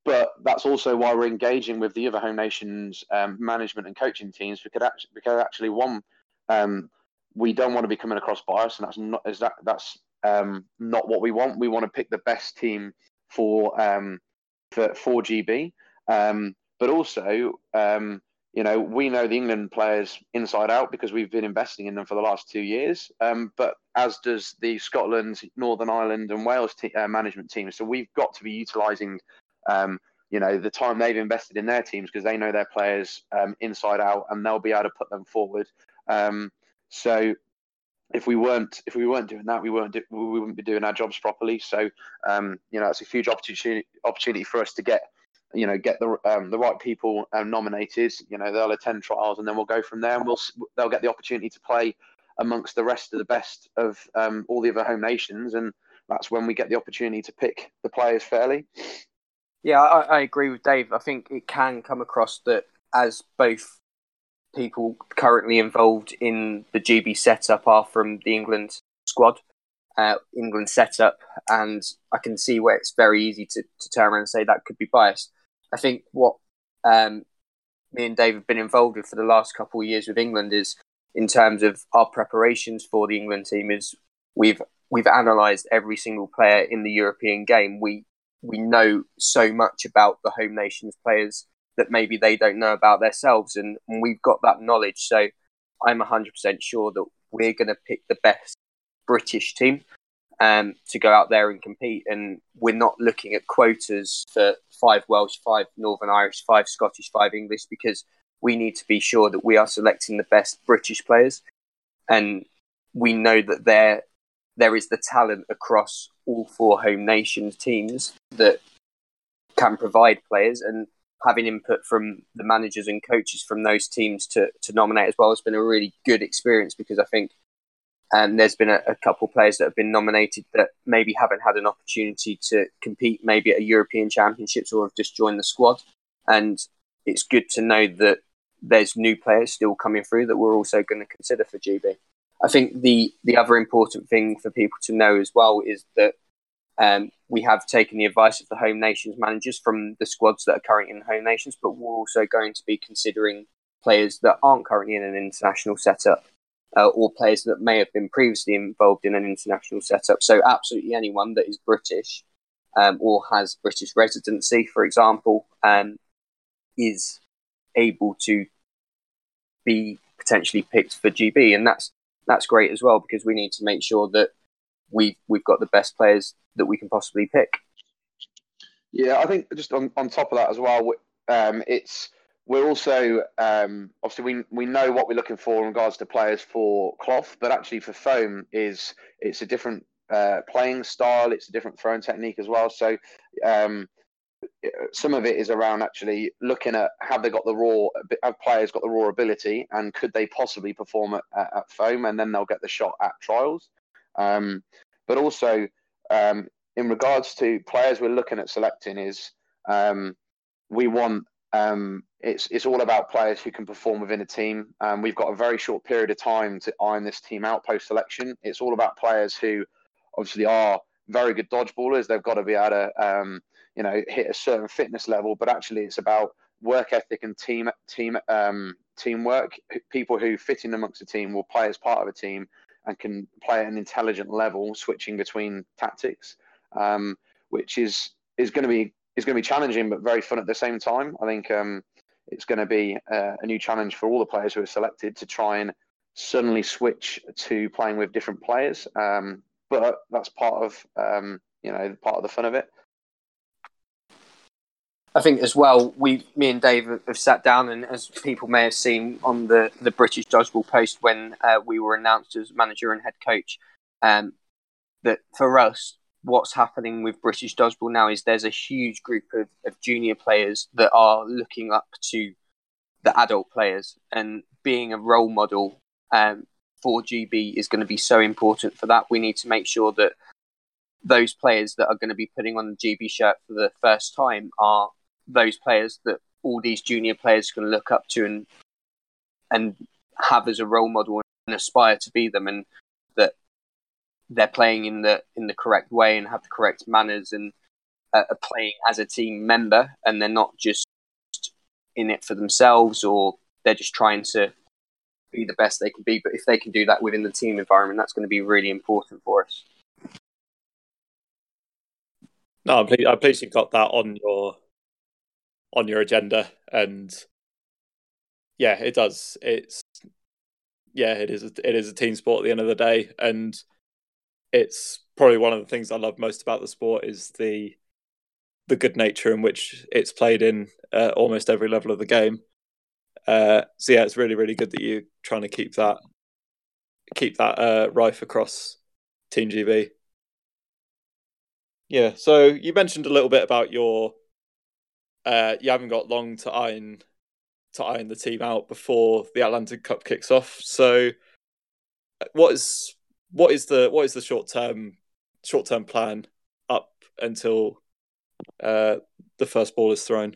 but 0.08 0.30
that's 0.42 0.66
also 0.66 0.96
why 0.96 1.14
we're 1.14 1.26
engaging 1.26 1.78
with 1.78 1.92
the 1.94 2.06
other 2.08 2.20
home 2.20 2.36
nations 2.36 3.04
management 3.38 3.86
and 3.86 3.96
coaching 3.96 4.32
teams. 4.32 4.60
Could 4.72 4.82
actually, 4.82 5.10
because 5.14 5.40
actually 5.40 5.70
one 5.70 6.02
we 7.38 7.52
don't 7.52 7.74
want 7.74 7.84
to 7.84 7.88
be 7.88 7.96
coming 7.96 8.18
across 8.18 8.42
bias, 8.42 8.78
and 8.78 8.86
that's 8.86 8.98
not 8.98 9.22
is 9.26 9.38
that 9.38 9.52
that's 9.64 9.98
um, 10.24 10.64
not 10.78 11.08
what 11.08 11.20
we 11.20 11.30
want. 11.30 11.58
We 11.58 11.68
want 11.68 11.84
to 11.84 11.90
pick 11.90 12.10
the 12.10 12.18
best 12.18 12.58
team 12.58 12.92
for 13.28 13.80
um, 13.80 14.18
for 14.72 14.94
for 14.94 15.22
GB, 15.22 15.72
um, 16.08 16.54
but 16.80 16.90
also 16.90 17.52
um, 17.74 18.20
you 18.52 18.64
know 18.64 18.80
we 18.80 19.08
know 19.08 19.26
the 19.26 19.36
England 19.36 19.70
players 19.70 20.18
inside 20.34 20.70
out 20.70 20.90
because 20.90 21.12
we've 21.12 21.30
been 21.30 21.44
investing 21.44 21.86
in 21.86 21.94
them 21.94 22.06
for 22.06 22.14
the 22.14 22.20
last 22.20 22.48
two 22.48 22.60
years. 22.60 23.10
Um, 23.20 23.52
but 23.56 23.74
as 23.94 24.18
does 24.18 24.56
the 24.60 24.78
Scotland, 24.78 25.40
Northern 25.56 25.90
Ireland, 25.90 26.30
and 26.30 26.44
Wales 26.44 26.74
te- 26.74 26.94
uh, 26.94 27.08
management 27.08 27.50
teams. 27.50 27.76
So 27.76 27.84
we've 27.84 28.12
got 28.16 28.34
to 28.34 28.44
be 28.44 28.52
utilising. 28.52 29.18
Um, 29.68 30.00
you 30.30 30.40
know 30.40 30.58
the 30.58 30.70
time 30.70 30.98
they've 30.98 31.16
invested 31.16 31.56
in 31.56 31.64
their 31.64 31.82
teams 31.82 32.10
because 32.10 32.24
they 32.24 32.36
know 32.36 32.52
their 32.52 32.68
players 32.70 33.22
inside 33.60 34.00
out 34.00 34.26
and 34.28 34.44
they'll 34.44 34.58
be 34.58 34.72
able 34.72 34.82
to 34.82 34.90
put 34.90 35.08
them 35.08 35.24
forward. 35.24 35.66
Um, 36.06 36.52
so 36.90 37.34
if 38.14 38.26
we 38.26 38.36
weren't 38.36 38.82
if 38.86 38.94
we 38.94 39.06
weren't 39.06 39.28
doing 39.28 39.44
that, 39.44 39.62
we 39.62 39.70
weren't 39.70 39.92
do, 39.92 40.02
we 40.10 40.40
wouldn't 40.40 40.56
be 40.56 40.62
doing 40.62 40.84
our 40.84 40.92
jobs 40.92 41.18
properly. 41.18 41.58
So 41.58 41.90
um, 42.26 42.58
you 42.70 42.80
know, 42.80 42.88
it's 42.88 43.02
a 43.02 43.04
huge 43.04 43.28
opportunity 43.28 43.86
opportunity 44.04 44.44
for 44.44 44.60
us 44.60 44.72
to 44.74 44.82
get 44.82 45.02
you 45.54 45.66
know 45.66 45.76
get 45.76 45.98
the 46.00 46.16
um, 46.24 46.50
the 46.50 46.58
right 46.58 46.78
people 46.78 47.28
um, 47.32 47.50
nominated. 47.50 48.12
You 48.28 48.38
know, 48.38 48.52
they'll 48.52 48.70
attend 48.70 49.02
trials 49.02 49.38
and 49.38 49.46
then 49.46 49.56
we'll 49.56 49.66
go 49.66 49.82
from 49.82 50.00
there, 50.00 50.16
and 50.16 50.26
we'll 50.26 50.40
they'll 50.76 50.88
get 50.88 51.02
the 51.02 51.10
opportunity 51.10 51.50
to 51.50 51.60
play 51.60 51.94
amongst 52.38 52.76
the 52.76 52.84
rest 52.84 53.12
of 53.12 53.18
the 53.18 53.24
best 53.24 53.68
of 53.76 53.98
um, 54.14 54.44
all 54.48 54.62
the 54.62 54.70
other 54.70 54.84
home 54.84 55.00
nations, 55.00 55.54
and 55.54 55.72
that's 56.08 56.30
when 56.30 56.46
we 56.46 56.54
get 56.54 56.70
the 56.70 56.76
opportunity 56.76 57.20
to 57.20 57.32
pick 57.32 57.72
the 57.82 57.90
players 57.90 58.22
fairly. 58.22 58.64
Yeah, 59.62 59.80
I, 59.82 60.18
I 60.18 60.20
agree 60.20 60.50
with 60.50 60.62
Dave. 60.62 60.92
I 60.92 60.98
think 60.98 61.28
it 61.30 61.46
can 61.46 61.82
come 61.82 62.00
across 62.00 62.40
that 62.46 62.64
as 62.94 63.22
both 63.36 63.78
people 64.56 64.96
currently 65.16 65.58
involved 65.58 66.14
in 66.20 66.66
the 66.72 66.80
GB 66.80 67.14
setup 67.14 67.66
are 67.68 67.86
from 67.92 68.20
the 68.24 68.34
England 68.36 68.72
squad, 69.06 69.40
uh, 69.98 70.16
England 70.36 70.70
setup, 70.70 71.18
and 71.48 71.82
I 72.12 72.18
can 72.22 72.38
see 72.38 72.60
where 72.60 72.76
it's 72.76 72.94
very 72.96 73.24
easy 73.24 73.46
to, 73.52 73.62
to 73.62 73.90
turn 73.90 74.12
around 74.12 74.20
and 74.20 74.28
say 74.28 74.44
that 74.44 74.64
could 74.66 74.78
be 74.78 74.88
biased. 74.92 75.32
I 75.74 75.78
think 75.78 76.04
what 76.12 76.36
um, 76.84 77.24
me 77.92 78.06
and 78.06 78.16
Dave 78.16 78.34
have 78.34 78.46
been 78.46 78.58
involved 78.58 78.96
with 78.96 79.06
for 79.06 79.16
the 79.16 79.22
last 79.24 79.54
couple 79.56 79.80
of 79.80 79.86
years 79.86 80.08
with 80.08 80.18
England 80.18 80.52
is 80.52 80.76
in 81.14 81.26
terms 81.26 81.62
of 81.62 81.80
our 81.92 82.06
preparations 82.06 82.86
for 82.90 83.06
the 83.08 83.16
England 83.16 83.46
team 83.46 83.70
is 83.70 83.94
we've 84.34 84.60
we've 84.90 85.06
analysed 85.06 85.66
every 85.72 85.96
single 85.96 86.30
player 86.34 86.60
in 86.70 86.82
the 86.82 86.90
European 86.90 87.44
game. 87.44 87.80
We 87.80 88.04
we 88.42 88.58
know 88.58 89.02
so 89.18 89.52
much 89.52 89.84
about 89.84 90.18
the 90.22 90.30
home 90.30 90.54
nations 90.54 90.94
players 91.04 91.46
that 91.76 91.90
maybe 91.90 92.16
they 92.16 92.36
don't 92.36 92.58
know 92.58 92.72
about 92.72 93.00
themselves. 93.00 93.56
And, 93.56 93.78
and 93.88 94.02
we've 94.02 94.22
got 94.22 94.40
that 94.42 94.60
knowledge. 94.60 94.98
So 94.98 95.28
I'm 95.86 96.00
100% 96.00 96.26
sure 96.60 96.92
that 96.92 97.04
we're 97.30 97.52
going 97.52 97.68
to 97.68 97.76
pick 97.86 98.02
the 98.08 98.18
best 98.22 98.56
British 99.06 99.54
team 99.54 99.82
um, 100.40 100.74
to 100.88 100.98
go 100.98 101.12
out 101.12 101.30
there 101.30 101.50
and 101.50 101.62
compete. 101.62 102.04
And 102.06 102.40
we're 102.56 102.74
not 102.74 102.94
looking 102.98 103.34
at 103.34 103.46
quotas 103.46 104.24
for 104.32 104.54
five 104.80 105.02
Welsh, 105.08 105.38
five 105.44 105.66
Northern 105.76 106.10
Irish, 106.10 106.44
five 106.46 106.68
Scottish, 106.68 107.10
five 107.12 107.34
English, 107.34 107.66
because 107.70 108.04
we 108.40 108.56
need 108.56 108.76
to 108.76 108.86
be 108.86 109.00
sure 109.00 109.30
that 109.30 109.44
we 109.44 109.56
are 109.56 109.66
selecting 109.66 110.16
the 110.16 110.26
best 110.30 110.64
British 110.66 111.04
players. 111.04 111.42
And 112.08 112.44
we 112.94 113.12
know 113.12 113.42
that 113.42 113.64
there 113.64 114.02
there 114.58 114.76
is 114.76 114.88
the 114.88 114.98
talent 114.98 115.46
across 115.48 116.10
all 116.26 116.44
four 116.44 116.82
home 116.82 117.06
nations 117.06 117.56
teams 117.56 118.12
that 118.32 118.60
can 119.56 119.76
provide 119.76 120.18
players. 120.28 120.60
And 120.60 120.88
having 121.24 121.46
input 121.46 121.84
from 121.84 122.22
the 122.34 122.44
managers 122.44 122.88
and 122.88 123.02
coaches 123.02 123.42
from 123.42 123.62
those 123.62 123.88
teams 123.88 124.26
to, 124.26 124.48
to 124.62 124.72
nominate 124.72 125.08
as 125.08 125.14
well 125.18 125.30
has 125.30 125.40
been 125.40 125.54
a 125.54 125.62
really 125.62 125.94
good 126.04 126.22
experience 126.22 126.74
because 126.74 126.98
I 126.98 127.04
think 127.04 127.30
um, 128.14 128.36
there's 128.36 128.56
been 128.56 128.70
a, 128.70 128.80
a 128.86 128.94
couple 128.96 129.28
players 129.28 129.58
that 129.58 129.64
have 129.64 129.74
been 129.74 129.92
nominated 129.92 130.44
that 130.54 130.70
maybe 130.86 131.14
haven't 131.18 131.42
had 131.44 131.56
an 131.56 131.66
opportunity 131.66 132.38
to 132.48 132.66
compete 132.82 133.20
maybe 133.22 133.52
at 133.52 133.58
a 133.58 133.64
European 133.64 134.10
Championships 134.10 134.72
or 134.72 134.86
have 134.86 134.96
just 134.96 135.16
joined 135.16 135.38
the 135.38 135.44
squad. 135.44 135.82
And 136.26 136.58
it's 137.06 137.22
good 137.22 137.48
to 137.50 137.62
know 137.62 137.86
that 137.86 138.18
there's 138.60 138.96
new 138.96 139.16
players 139.16 139.52
still 139.52 139.74
coming 139.74 140.02
through 140.02 140.26
that 140.26 140.36
we're 140.36 140.56
also 140.56 140.82
going 140.82 141.00
to 141.00 141.06
consider 141.06 141.44
for 141.44 141.58
GB. 141.58 141.96
I 142.42 142.48
think 142.48 142.82
the 142.82 143.12
the 143.24 143.36
other 143.36 143.56
important 143.56 144.08
thing 144.08 144.38
for 144.38 144.50
people 144.50 144.78
to 144.82 144.94
know 144.94 145.18
as 145.18 145.32
well 145.34 145.60
is 145.64 145.84
that 145.96 146.14
um, 146.78 147.10
we 147.28 147.42
have 147.42 147.66
taken 147.66 147.98
the 147.98 148.04
advice 148.04 148.40
of 148.40 148.48
the 148.48 148.56
home 148.56 148.78
nations 148.78 149.16
managers 149.18 149.58
from 149.58 149.96
the 149.98 150.06
squads 150.06 150.44
that 150.44 150.52
are 150.52 150.60
currently 150.60 150.92
in 150.92 151.00
the 151.00 151.04
home 151.04 151.24
nations, 151.24 151.56
but 151.60 151.76
we're 151.76 151.92
also 151.92 152.24
going 152.24 152.54
to 152.54 152.62
be 152.66 152.76
considering 152.76 153.46
players 153.82 154.20
that 154.20 154.38
aren't 154.42 154.64
currently 154.64 154.94
in 154.94 155.02
an 155.02 155.16
international 155.16 155.76
setup 155.76 156.24
uh, 156.76 156.88
or 156.88 157.10
players 157.12 157.42
that 157.44 157.60
may 157.60 157.78
have 157.78 157.92
been 157.92 158.08
previously 158.08 158.54
involved 158.54 159.04
in 159.04 159.14
an 159.14 159.24
international 159.24 159.80
setup. 159.80 160.22
So, 160.22 160.40
absolutely 160.46 160.94
anyone 160.94 161.34
that 161.34 161.48
is 161.48 161.58
British 161.58 162.22
um, 162.76 162.98
or 163.00 163.22
has 163.32 163.56
British 163.62 163.96
residency, 163.96 164.66
for 164.66 164.84
example, 164.84 165.46
um, 165.64 165.96
is 166.76 167.18
able 167.74 168.16
to 168.20 168.46
be 169.64 169.98
potentially 170.18 170.62
picked 170.62 170.96
for 170.96 171.10
GB, 171.10 171.54
and 171.54 171.66
that's 171.66 171.90
that's 172.28 172.46
great 172.46 172.70
as 172.70 172.82
well 172.82 173.00
because 173.00 173.24
we 173.24 173.34
need 173.34 173.52
to 173.52 173.64
make 173.64 173.82
sure 173.82 174.08
that 174.12 174.30
we've 174.90 175.16
we've 175.26 175.44
got 175.44 175.60
the 175.60 175.66
best 175.66 175.96
players 175.96 176.34
that 176.56 176.66
we 176.66 176.76
can 176.76 176.88
possibly 176.88 177.28
pick. 177.32 177.48
Yeah, 178.92 179.18
I 179.18 179.26
think 179.26 179.46
just 179.54 179.72
on, 179.72 179.90
on 179.96 180.08
top 180.08 180.32
of 180.32 180.38
that 180.38 180.50
as 180.50 180.58
well, 180.58 180.92
um, 181.28 181.62
it's 181.66 182.10
we're 182.46 182.66
also 182.66 183.22
um, 183.36 183.90
obviously 184.02 184.24
we 184.24 184.44
we 184.50 184.66
know 184.66 184.90
what 184.92 185.08
we're 185.08 185.14
looking 185.14 185.36
for 185.36 185.60
in 185.62 185.68
regards 185.68 185.96
to 185.98 186.06
players 186.06 186.40
for 186.40 186.96
cloth, 187.00 187.36
but 187.40 187.52
actually 187.52 187.80
for 187.80 187.92
foam 187.92 188.46
is 188.52 188.94
it's 189.20 189.42
a 189.42 189.46
different 189.46 189.84
uh, 190.10 190.40
playing 190.48 190.84
style, 190.84 191.32
it's 191.32 191.48
a 191.48 191.52
different 191.52 191.78
throwing 191.78 192.00
technique 192.00 192.38
as 192.38 192.48
well. 192.48 192.70
So 192.70 192.96
um, 193.44 193.88
some 194.92 195.14
of 195.14 195.24
it 195.24 195.36
is 195.36 195.50
around 195.50 195.82
actually 195.82 196.32
looking 196.40 196.74
at 196.74 196.90
have 197.00 197.22
they 197.22 197.30
got 197.30 197.44
the 197.44 197.54
raw 197.54 197.88
have 198.22 198.38
players 198.40 198.70
got 198.70 198.82
the 198.82 198.88
raw 198.88 199.08
ability 199.08 199.66
and 199.72 199.94
could 199.94 200.12
they 200.12 200.26
possibly 200.26 200.72
perform 200.72 201.14
at, 201.14 201.24
at, 201.36 201.48
at 201.56 201.70
foam 201.70 202.04
and 202.04 202.18
then 202.18 202.32
they'll 202.32 202.44
get 202.44 202.60
the 202.60 202.68
shot 202.68 202.92
at 203.02 203.12
trials. 203.20 203.68
Um, 204.16 204.62
but 205.06 205.18
also 205.18 205.66
um, 206.10 206.48
in 206.76 206.88
regards 206.88 207.34
to 207.36 207.60
players 207.66 208.00
we're 208.00 208.08
looking 208.08 208.38
at 208.38 208.50
selecting 208.50 208.98
is 208.98 209.32
um, 209.68 210.16
we 210.70 210.86
want 210.86 211.24
um, 211.52 212.02
it's 212.20 212.48
it's 212.50 212.66
all 212.66 212.82
about 212.82 213.10
players 213.10 213.40
who 213.40 213.50
can 213.50 213.64
perform 213.64 214.00
within 214.00 214.20
a 214.20 214.26
team. 214.26 214.74
Um, 214.80 215.02
we've 215.02 215.14
got 215.14 215.32
a 215.32 215.36
very 215.36 215.56
short 215.56 215.84
period 215.84 216.10
of 216.10 216.18
time 216.18 216.60
to 216.60 216.74
iron 216.80 217.04
this 217.04 217.20
team 217.20 217.44
out 217.44 217.64
post 217.64 217.86
selection. 217.86 218.36
It's 218.42 218.60
all 218.60 218.74
about 218.74 218.98
players 218.98 219.34
who 219.34 219.64
obviously 220.16 220.44
are 220.44 220.80
very 221.08 221.32
good 221.32 221.48
dodgeballers. 221.48 222.06
They've 222.06 222.22
got 222.22 222.34
to 222.34 222.42
be 222.42 222.54
able 222.54 222.70
to 222.70 222.90
um, 223.02 223.40
you 223.78 223.84
know 223.84 224.02
hit 224.08 224.28
a 224.28 224.34
certain 224.34 224.66
fitness 224.66 225.06
level, 225.06 225.36
but 225.36 225.48
actually 225.48 225.82
it's 225.82 225.98
about 225.98 226.32
work 226.60 226.92
ethic 226.92 227.20
and 227.22 227.38
team 227.38 227.70
team 227.86 228.18
um, 228.28 228.74
teamwork. 228.96 229.52
People 229.90 230.18
who 230.18 230.36
fit 230.36 230.64
in 230.64 230.74
amongst 230.74 231.00
a 231.00 231.06
team 231.06 231.32
will 231.32 231.44
play 231.44 231.68
as 231.68 231.78
part 231.78 232.02
of 232.02 232.08
a 232.08 232.12
team 232.12 232.48
and 232.86 232.98
can 232.98 233.28
play 233.40 233.60
at 233.60 233.68
an 233.68 233.78
intelligent 233.78 234.30
level, 234.30 234.74
switching 234.74 235.16
between 235.16 235.64
tactics, 235.78 236.36
um, 236.76 237.16
which 237.50 237.78
is 237.78 238.10
is 238.36 238.50
going 238.50 238.64
to 238.64 238.68
be 238.68 238.92
is 239.14 239.24
going 239.24 239.36
to 239.36 239.42
be 239.42 239.46
challenging 239.46 239.88
but 239.88 240.00
very 240.00 240.20
fun 240.20 240.40
at 240.40 240.46
the 240.46 240.54
same 240.54 240.80
time. 240.80 241.16
I 241.22 241.26
think 241.26 241.48
um, 241.52 241.84
it's 242.26 242.44
going 242.44 242.58
to 242.58 242.66
be 242.66 242.98
uh, 243.12 243.34
a 243.40 243.46
new 243.46 243.60
challenge 243.60 243.94
for 243.94 244.08
all 244.08 244.18
the 244.18 244.26
players 244.26 244.54
who 244.54 244.62
are 244.62 244.66
selected 244.66 245.14
to 245.16 245.26
try 245.26 245.58
and 245.58 245.72
suddenly 246.14 246.64
switch 246.64 247.20
to 247.36 247.70
playing 247.70 247.96
with 247.96 248.12
different 248.12 248.42
players. 248.42 248.88
Um, 248.96 249.44
but 249.70 249.98
that's 250.10 250.30
part 250.30 250.64
of 250.64 250.84
um, 250.96 251.40
you 251.62 251.70
know 251.70 251.96
part 252.02 252.16
of 252.16 252.24
the 252.24 252.28
fun 252.28 252.44
of 252.44 252.54
it. 252.54 252.68
I 255.18 255.20
think 255.20 255.40
as 255.40 255.56
well, 255.56 255.92
we, 255.96 256.24
me 256.36 256.48
and 256.48 256.60
Dave 256.60 256.86
have 257.08 257.18
sat 257.18 257.42
down, 257.42 257.70
and 257.70 257.84
as 257.84 258.06
people 258.06 258.46
may 258.46 258.62
have 258.62 258.72
seen 258.72 259.18
on 259.24 259.48
the, 259.48 259.72
the 259.80 259.90
British 259.90 260.26
Dodgeball 260.26 260.68
post 260.68 260.98
when 261.00 261.34
uh, 261.42 261.58
we 261.66 261.80
were 261.80 261.96
announced 261.96 262.36
as 262.36 262.52
manager 262.54 262.92
and 262.92 263.02
head 263.02 263.14
coach, 263.26 263.58
um, 264.00 264.34
that 265.02 265.18
for 265.36 265.58
us, 265.58 265.96
what's 266.22 266.54
happening 266.54 267.02
with 267.02 267.20
British 267.20 267.56
Dodgeball 267.56 267.90
now 267.90 268.08
is 268.08 268.22
there's 268.22 268.44
a 268.44 268.48
huge 268.48 269.02
group 269.02 269.24
of, 269.34 269.48
of 269.66 269.80
junior 269.80 270.14
players 270.14 270.68
that 270.74 270.92
are 270.92 271.26
looking 271.26 271.72
up 271.72 271.88
to 272.12 272.32
the 273.02 273.18
adult 273.18 273.50
players, 273.50 273.98
and 274.12 274.44
being 274.62 274.92
a 274.92 274.98
role 274.98 275.30
model 275.30 275.80
um, 276.12 276.46
for 276.80 277.02
GB 277.02 277.54
is 277.54 277.66
going 277.66 277.80
to 277.80 277.86
be 277.86 277.96
so 277.96 278.20
important 278.20 278.78
for 278.78 278.86
that. 278.86 279.06
We 279.10 279.18
need 279.18 279.36
to 279.38 279.48
make 279.48 279.66
sure 279.66 279.90
that 279.94 280.12
those 281.02 281.34
players 281.34 281.74
that 281.74 281.88
are 281.88 281.96
going 281.96 282.10
to 282.10 282.14
be 282.14 282.30
putting 282.36 282.56
on 282.56 282.70
the 282.70 282.76
GB 282.76 283.10
shirt 283.10 283.34
for 283.48 283.54
the 283.54 283.72
first 283.82 284.14
time 284.14 284.50
are 284.60 284.90
those 285.28 285.56
players 285.56 286.00
that 286.04 286.18
all 286.42 286.60
these 286.60 286.80
junior 286.80 287.14
players 287.14 287.50
can 287.50 287.70
look 287.70 287.90
up 287.90 288.06
to 288.08 288.24
and 288.24 288.46
and 289.50 289.76
have 290.20 290.48
as 290.48 290.60
a 290.60 290.66
role 290.66 290.88
model 290.88 291.20
and 291.46 291.54
aspire 291.54 291.96
to 292.00 292.10
be 292.10 292.28
them 292.28 292.46
and 292.48 292.64
that 293.16 293.34
they're 294.30 294.46
playing 294.46 294.84
in 294.84 295.02
the 295.02 295.22
in 295.36 295.46
the 295.46 295.54
correct 295.54 295.90
way 295.90 296.18
and 296.18 296.28
have 296.28 296.42
the 296.42 296.48
correct 296.50 296.84
manners 296.86 297.32
and 297.32 297.52
uh, 298.12 298.24
are 298.30 298.38
playing 298.42 298.72
as 298.88 298.98
a 298.98 299.06
team 299.06 299.46
member 299.46 299.90
and 300.04 300.20
they're 300.20 300.28
not 300.28 300.56
just 300.56 300.86
in 301.96 302.10
it 302.10 302.24
for 302.24 302.34
themselves 302.34 303.04
or 303.04 303.34
they're 303.64 303.74
just 303.74 303.94
trying 303.94 304.22
to 304.22 304.52
be 305.32 305.44
the 305.44 305.54
best 305.54 305.80
they 305.80 305.90
can 305.90 306.02
be. 306.04 306.20
But 306.22 306.34
if 306.34 306.44
they 306.46 306.58
can 306.58 306.72
do 306.72 306.86
that 306.86 307.02
within 307.02 307.22
the 307.22 307.30
team 307.30 307.58
environment 307.58 307.98
that's 307.98 308.12
going 308.12 308.24
to 308.24 308.28
be 308.28 308.40
really 308.40 308.70
important 308.70 309.22
for 309.24 309.44
us. 309.44 309.64
No 312.64 312.80
i'm 312.80 312.86
pleased, 312.86 313.06
I'm 313.06 313.18
pleased 313.18 313.42
you 313.42 313.48
got 313.48 313.70
that 313.72 313.88
on 313.88 314.16
your 314.16 314.56
on 315.74 315.88
your 315.88 316.00
agenda 316.00 316.50
and 316.72 317.14
yeah 318.56 318.74
it 318.74 318.94
does. 318.94 319.36
It's 319.42 319.82
yeah 320.94 321.14
it 321.14 321.30
is 321.30 321.42
a, 321.42 321.50
it 321.64 321.74
is 321.74 321.88
a 321.88 321.94
team 321.94 322.14
sport 322.14 322.40
at 322.40 322.44
the 322.44 322.50
end 322.50 322.60
of 322.60 322.66
the 322.66 322.74
day 322.74 323.10
and 323.18 323.56
it's 324.52 325.00
probably 325.16 325.36
one 325.36 325.52
of 325.52 325.60
the 325.60 325.66
things 325.66 325.92
i 325.92 325.96
love 325.96 326.18
most 326.18 326.40
about 326.40 326.60
the 326.62 326.66
sport 326.66 327.04
is 327.04 327.30
the 327.38 327.74
the 328.68 328.76
good 328.76 328.96
nature 328.96 329.32
in 329.32 329.42
which 329.42 329.86
it's 329.90 330.12
played 330.12 330.42
in 330.42 330.68
uh, 330.92 331.10
almost 331.16 331.50
every 331.50 331.68
level 331.68 331.90
of 331.90 331.98
the 331.98 332.06
game. 332.06 332.40
Uh, 333.26 333.62
so 333.76 333.92
yeah 333.92 334.04
it's 334.04 334.16
really 334.16 334.34
really 334.34 334.54
good 334.54 334.70
that 334.70 334.80
you're 334.80 335.02
trying 335.22 335.42
to 335.42 335.48
keep 335.48 335.74
that 335.74 335.98
keep 337.14 337.36
that 337.36 337.58
uh, 337.58 337.90
rife 337.92 338.22
across 338.22 338.76
team 339.30 339.50
gb 339.50 339.90
yeah 341.88 342.14
so 342.14 342.46
you 342.46 342.72
mentioned 342.72 343.04
a 343.04 343.12
little 343.12 343.28
bit 343.28 343.42
about 343.42 343.72
your 343.72 344.12
uh, 345.28 345.56
you 345.60 345.70
haven't 345.70 345.90
got 345.90 346.08
long 346.08 346.36
to 346.38 346.50
iron 346.50 347.02
to 347.74 347.84
iron 347.84 348.08
the 348.08 348.16
team 348.16 348.40
out 348.40 348.66
before 348.66 349.26
the 349.34 349.42
Atlantic 349.42 349.84
Cup 349.84 350.02
kicks 350.02 350.30
off. 350.30 350.58
So, 350.62 351.10
uh, 352.20 352.24
what 352.32 352.54
is 352.54 352.96
what 353.30 353.52
is 353.52 353.66
the 353.66 353.90
what 353.92 354.06
is 354.06 354.14
the 354.14 354.22
short 354.22 354.48
term 354.48 354.96
short 355.44 355.66
term 355.66 355.84
plan 355.84 356.24
up 356.70 356.92
until 357.20 357.82
uh, 358.62 358.96
the 359.36 359.44
first 359.44 359.76
ball 359.76 359.92
is 359.92 360.02
thrown? 360.02 360.34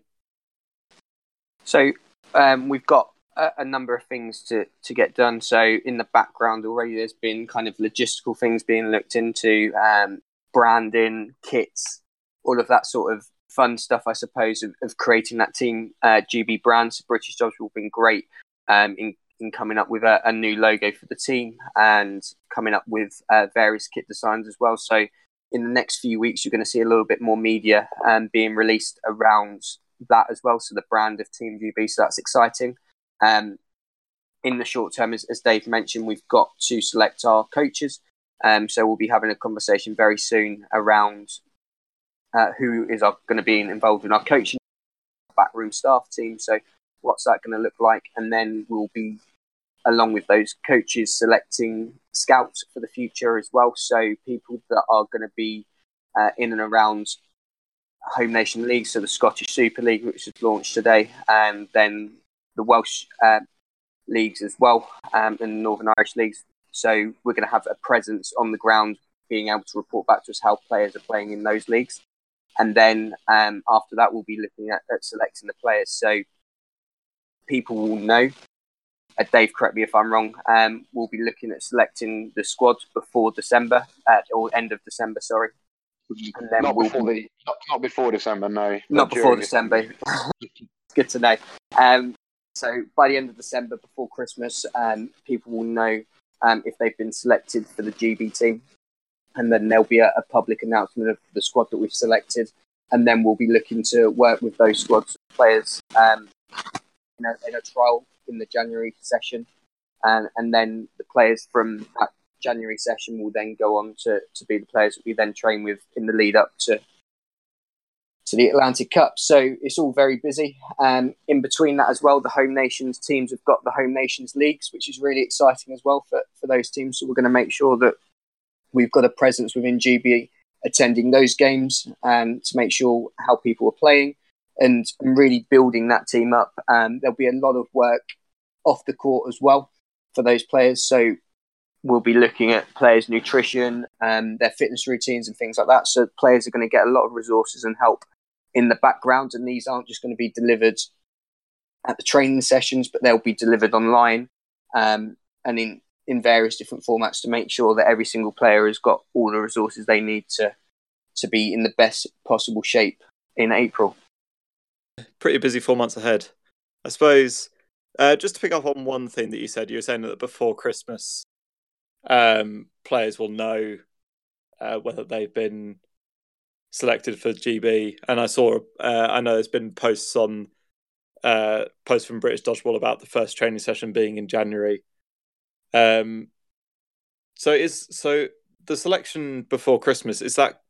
So 1.64 1.92
um, 2.35 2.68
we've 2.68 2.85
got 2.85 3.12
a, 3.35 3.48
a, 3.59 3.64
number 3.64 3.94
of 3.94 4.02
things 4.05 4.42
to, 4.48 4.66
to 4.83 4.94
get 4.94 5.14
done. 5.14 5.40
So 5.40 5.78
in 5.85 5.96
the 5.96 6.09
background 6.12 6.66
already, 6.66 6.96
there's 6.96 7.12
been 7.12 7.46
kind 7.46 7.68
of 7.68 7.76
logistical 7.76 8.37
things 8.37 8.64
being 8.64 8.88
looked 8.88 9.14
into, 9.14 9.72
um, 9.74 10.22
branding, 10.52 11.35
kits, 11.42 12.02
all 12.42 12.59
of 12.59 12.66
that 12.66 12.85
sort 12.85 13.14
of 13.14 13.26
fun 13.55 13.79
stuff, 13.79 14.03
I 14.07 14.12
suppose, 14.12 14.62
of, 14.62 14.75
of 14.83 14.97
creating 14.97 15.38
that 15.38 15.55
team 15.55 15.93
uh, 16.03 16.23
GB 16.33 16.62
brand. 16.62 16.95
So 16.95 17.05
British 17.07 17.37
Jobs 17.37 17.55
have 17.61 17.75
been 17.75 17.91
great 17.93 18.27
um, 18.69 18.95
in, 18.99 19.15
in 19.41 19.51
coming 19.51 19.79
up 19.79 19.88
with 19.88 20.03
a, 20.03 20.21
a, 20.27 20.33
new 20.33 20.57
logo 20.57 20.93
for 20.93 21.07
the 21.07 21.17
team 21.17 21.57
and 21.77 22.23
coming 22.55 22.75
up 22.75 22.85
with 22.87 23.23
uh, 23.31 23.47
various 23.55 23.88
kit 23.88 24.07
designs 24.09 24.49
as 24.49 24.57
well. 24.61 24.77
So 24.77 25.07
in 25.53 25.65
the 25.65 25.71
next 25.71 26.01
few 26.01 26.19
weeks, 26.19 26.45
you're 26.45 26.51
going 26.51 26.65
to 26.65 26.71
see 26.71 26.81
a 26.81 26.88
little 26.88 27.05
bit 27.05 27.21
more 27.21 27.37
media 27.37 27.88
um, 28.07 28.31
being 28.33 28.55
released 28.55 28.99
around 29.07 29.62
that 30.09 30.27
as 30.31 30.41
well. 30.43 30.59
So 30.59 30.75
the 30.75 30.83
brand 30.88 31.21
of 31.21 31.31
Team 31.31 31.61
GB, 31.62 31.91
so 31.91 32.03
that's 32.03 32.19
exciting. 32.19 32.77
Um, 33.25 33.59
in 34.43 34.59
the 34.59 34.65
short 34.65 34.95
term, 34.95 35.15
as, 35.15 35.25
as 35.25 35.41
Dave 35.41 35.67
mentioned, 35.67 36.07
we've 36.07 36.27
got 36.29 36.51
to 36.69 36.81
select 36.81 37.25
our 37.25 37.45
coaches. 37.45 38.01
Um, 38.45 38.69
so 38.69 38.85
we'll 38.85 38.97
be 38.97 39.09
having 39.09 39.31
a 39.31 39.37
conversation 39.37 39.95
very 39.95 40.19
soon 40.19 40.67
around 40.73 41.29
uh, 42.35 42.53
who 42.59 42.88
is 42.88 43.01
going 43.01 43.37
to 43.37 43.42
be 43.42 43.61
involved 43.61 44.05
in 44.05 44.12
our 44.12 44.25
coaching 44.25 44.59
backroom 45.37 45.73
staff 45.73 46.09
team. 46.11 46.38
So 46.38 46.59
what's 47.01 47.25
that 47.25 47.40
going 47.45 47.57
to 47.57 47.62
look 47.62 47.75
like? 47.79 48.05
And 48.16 48.33
then 48.33 48.66
we'll 48.68 48.90
be 48.95 49.18
along 49.85 50.12
with 50.12 50.27
those 50.27 50.55
coaches 50.66 51.18
selecting 51.18 51.95
scouts 52.12 52.64
for 52.73 52.81
the 52.81 52.87
future 52.88 53.38
as 53.38 53.51
well. 53.53 53.75
So 53.77 54.14
people 54.27 54.62
that 54.71 54.85
are 54.88 55.07
going 55.12 55.23
to 55.23 55.33
be 55.37 55.66
uh, 56.18 56.31
in 56.38 56.53
and 56.53 56.61
around 56.61 57.09
home 58.03 58.33
nation 58.33 58.66
league, 58.66 58.87
so 58.87 59.01
the 59.01 59.09
Scottish 59.09 59.49
Super 59.49 59.83
League, 59.83 60.05
which 60.05 60.27
was 60.27 60.42
launched 60.42 60.75
today, 60.75 61.11
and 61.29 61.68
then 61.73 62.12
the 62.57 62.62
Welsh 62.62 63.07
uh, 63.25 63.40
leagues 64.09 64.42
as 64.42 64.57
well, 64.59 64.88
um, 65.14 65.38
and 65.40 65.59
the 65.59 65.62
Northern 65.62 65.88
Irish 65.97 66.16
leagues. 66.16 66.45
So 66.73 67.12
we're 67.23 67.35
going 67.35 67.47
to 67.47 67.51
have 67.51 67.66
a 67.71 67.77
presence 67.83 68.33
on 68.38 68.51
the 68.51 68.59
ground, 68.59 68.99
being 69.29 69.49
able 69.49 69.62
to 69.62 69.79
report 69.79 70.07
back 70.07 70.25
to 70.25 70.33
us 70.33 70.40
how 70.42 70.57
players 70.68 70.97
are 70.97 71.01
playing 71.01 71.33
in 71.33 71.42
those 71.42 71.68
leagues 71.68 72.01
and 72.59 72.75
then 72.75 73.15
um, 73.29 73.62
after 73.69 73.97
that 73.97 74.12
we'll 74.12 74.25
be 74.25 74.38
looking 74.41 74.71
at, 74.71 74.83
at, 74.93 75.05
selecting 75.05 75.47
the 75.47 75.55
players. 75.55 75.91
So 75.91 76.23
people 77.49 77.77
will 77.77 77.97
know. 77.97 78.31
Uh, 79.19 79.25
Dave, 79.31 79.53
correct 79.55 79.75
me 79.75 79.83
if 79.83 79.95
I'm 79.95 80.12
wrong. 80.12 80.35
Um, 80.49 80.87
we'll 80.93 81.09
be 81.09 81.23
looking 81.23 81.51
at 81.51 81.62
selecting 81.62 82.33
the 82.35 82.45
squad 82.45 82.77
before 82.95 83.31
December, 83.33 83.87
uh, 84.11 84.21
or 84.33 84.51
end 84.55 84.73
of 84.73 84.83
December. 84.85 85.21
Sorry. 85.21 85.49
Not 86.62 86.77
we'll 86.77 86.88
before 86.88 87.12
the 87.12 87.27
not, 87.47 87.57
not, 87.71 87.83
before 87.83 88.12
December, 88.12 88.49
no. 88.49 88.79
Not 88.91 89.11
before 89.11 89.37
December. 89.37 89.95
Good 90.95 91.09
to 91.11 91.19
know. 91.19 91.37
Um, 91.79 92.15
so 92.55 92.83
by 92.97 93.09
the 93.09 93.17
end 93.17 93.31
of 93.31 93.37
December, 93.37 93.79
before 93.79 94.09
Christmas, 94.09 94.67
um, 94.75 95.11
people 95.27 95.53
will 95.53 95.65
know 95.65 96.03
um, 96.43 96.62
if 96.67 96.77
they've 96.79 96.97
been 96.99 97.12
selected 97.12 97.67
for 97.67 97.83
the 97.83 97.93
GB 97.93 98.37
team 98.37 98.62
and 99.37 99.53
then 99.53 99.68
there'll 99.68 99.85
be 99.85 99.99
a, 99.99 100.12
a, 100.16 100.23
public 100.23 100.62
announcement 100.62 101.11
of 101.11 101.18
the 101.35 101.42
squad 101.42 101.71
that 101.71 101.79
we've 101.79 101.92
selected, 101.92 102.51
and 102.90 103.07
then 103.07 103.23
we'll 103.23 103.37
be 103.37 103.51
looking 103.51 103.83
to 103.85 104.09
work 104.09 104.42
with 104.42 104.57
those 104.59 104.81
squads 104.81 105.14
of 105.14 105.37
players 105.37 105.81
um, 105.97 106.29
in, 107.18 107.25
a, 107.25 107.35
in 107.49 107.55
a 107.55 107.61
trial 107.61 108.05
in 108.29 108.38
the 108.38 108.47
January 108.47 108.95
session, 109.01 109.47
and 110.05 110.29
and 110.37 110.53
then 110.53 110.88
the 110.99 111.05
players 111.12 111.49
from 111.51 111.87
that 111.99 112.11
January 112.42 112.77
session 112.77 113.21
will 113.21 113.31
then 113.33 113.57
go 113.59 113.77
on 113.79 113.95
to, 114.01 114.21
to 114.35 114.45
be 114.47 114.59
the 114.59 114.66
players 114.66 114.97
that 114.97 115.07
we 115.07 115.12
then 115.12 115.33
train 115.33 115.62
with 115.62 115.79
in 115.97 116.07
the 116.07 116.12
lead 116.12 116.37
up 116.37 116.53
to 116.61 116.81
to 118.27 118.37
the 118.37 118.49
Atlantic 118.49 118.90
Cup. 118.90 119.14
So 119.18 119.57
it's 119.62 119.79
all 119.79 119.92
very 119.92 120.16
busy. 120.16 120.57
Um, 120.79 121.14
in 121.29 121.42
between 121.42 121.77
that 121.79 121.90
as 121.90 122.03
well, 122.03 122.21
the 122.21 122.29
home 122.29 122.55
nations 122.55 122.99
teams 122.99 123.31
have 123.31 123.45
got 123.45 123.64
the 123.64 123.73
home 123.73 123.92
nations 123.92 124.35
leagues, 124.37 124.71
which 124.73 124.88
is 124.88 125.01
really 125.01 125.23
exciting 125.23 125.75
as 125.75 125.83
well 125.85 126.07
for, 126.09 126.23
for 126.40 126.47
those 126.47 126.71
teams. 126.71 126.99
So 126.99 127.07
we're 127.07 127.14
going 127.14 127.25
to 127.25 127.31
make 127.31 127.53
sure 127.53 127.77
that 127.79 127.95
we've 128.73 128.91
got 128.91 129.05
a 129.05 129.09
presence 129.09 129.55
within 129.55 129.79
GB 129.79 130.31
attending 130.65 131.11
those 131.11 131.35
games 131.35 131.89
um, 132.03 132.41
to 132.45 132.57
make 132.57 132.73
sure 132.73 133.09
how 133.19 133.37
people 133.37 133.69
are 133.69 133.79
playing 133.79 134.15
and, 134.59 134.87
really 135.01 135.47
building 135.51 135.89
that 135.89 136.07
team 136.07 136.33
up. 136.33 136.53
Um, 136.69 137.01
there'll 137.01 137.17
be 137.17 137.29
a 137.29 137.33
lot 137.33 137.57
of 137.57 137.67
work 137.73 138.03
off 138.65 138.85
the 138.87 138.93
court 138.93 139.29
as 139.29 139.39
well 139.41 139.71
for 140.15 140.23
those 140.23 140.43
players. 140.43 140.85
So 140.85 141.17
we'll 141.83 142.01
be 142.01 142.15
looking 142.15 142.53
at 142.53 142.73
players' 142.75 143.09
nutrition, 143.09 143.87
um, 144.01 144.37
their 144.39 144.51
fitness 144.51 144.87
routines, 144.87 145.27
and 145.27 145.37
things 145.37 145.59
like 145.59 145.67
that. 145.69 145.89
So 145.89 146.07
players 146.19 146.47
are 146.47 146.51
going 146.51 146.69
to 146.69 146.71
get 146.71 146.87
a 146.87 146.91
lot 146.91 147.05
of 147.05 147.13
resources 147.13 147.65
and 147.65 147.77
help 147.81 148.05
in 148.55 148.69
the 148.69 148.77
background, 148.77 149.33
and 149.35 149.49
these 149.49 149.67
aren't 149.67 149.89
just 149.89 150.03
going 150.03 150.13
to 150.13 150.17
be 150.17 150.31
delivered 150.31 150.79
at 151.87 151.97
the 151.97 152.03
training 152.03 152.41
sessions, 152.43 152.89
but 152.89 153.03
they'll 153.03 153.19
be 153.19 153.35
delivered 153.35 153.75
online 153.75 154.29
um, 154.75 155.17
and 155.45 155.59
in 155.59 155.81
in 156.07 156.21
various 156.23 156.57
different 156.57 156.85
formats 156.85 157.21
to 157.23 157.29
make 157.29 157.51
sure 157.51 157.75
that 157.75 157.87
every 157.87 158.05
single 158.05 158.33
player 158.33 158.67
has 158.67 158.79
got 158.79 159.03
all 159.15 159.31
the 159.31 159.38
resources 159.38 159.87
they 159.87 160.01
need 160.01 160.25
to 160.29 160.55
to 161.17 161.29
be 161.29 161.53
in 161.53 161.62
the 161.62 161.73
best 161.77 162.07
possible 162.27 162.62
shape 162.62 163.03
in 163.37 163.53
April. 163.53 163.97
Pretty 165.19 165.38
busy 165.38 165.61
four 165.61 165.77
months 165.77 165.97
ahead. 165.97 166.29
I 166.85 166.88
suppose 166.88 167.51
Uh, 167.99 168.17
just 168.17 168.35
to 168.35 168.41
pick 168.41 168.53
up 168.53 168.65
on 168.65 168.87
one 168.87 169.07
thing 169.07 169.31
that 169.31 169.41
you 169.41 169.47
said, 169.47 169.71
you 169.71 169.77
were 169.77 169.83
saying 169.83 170.01
that 170.01 170.19
before 170.19 170.57
Christmas, 170.57 171.25
um, 172.09 172.67
players 172.85 173.19
will 173.19 173.29
know 173.29 173.79
uh, 174.61 174.79
whether 174.79 175.05
they've 175.05 175.35
been 175.35 175.77
selected 176.71 177.21
for 177.21 177.35
GB. 177.35 177.99
And 178.09 178.19
I 178.19 178.27
saw, 178.27 178.61
uh, 178.81 179.09
I 179.11 179.21
know 179.21 179.35
there's 179.35 179.49
been 179.49 179.73
posts 179.73 180.17
on 180.17 180.49
uh, 181.23 181.67
posts 181.85 182.09
from 182.09 182.21
British 182.21 182.43
Dodgeball 182.43 182.77
about 182.77 183.01
the 183.01 183.07
first 183.07 183.37
training 183.37 183.59
session 183.59 183.93
being 183.93 184.17
in 184.17 184.27
January. 184.27 184.83
Um, 185.75 186.29
so 187.35 187.53
is 187.53 187.89
so 187.91 188.27
the 188.67 188.77
selection 188.77 189.43
before 189.43 189.81
Christmas 189.81 190.23
is 190.23 190.37
that 190.37 190.61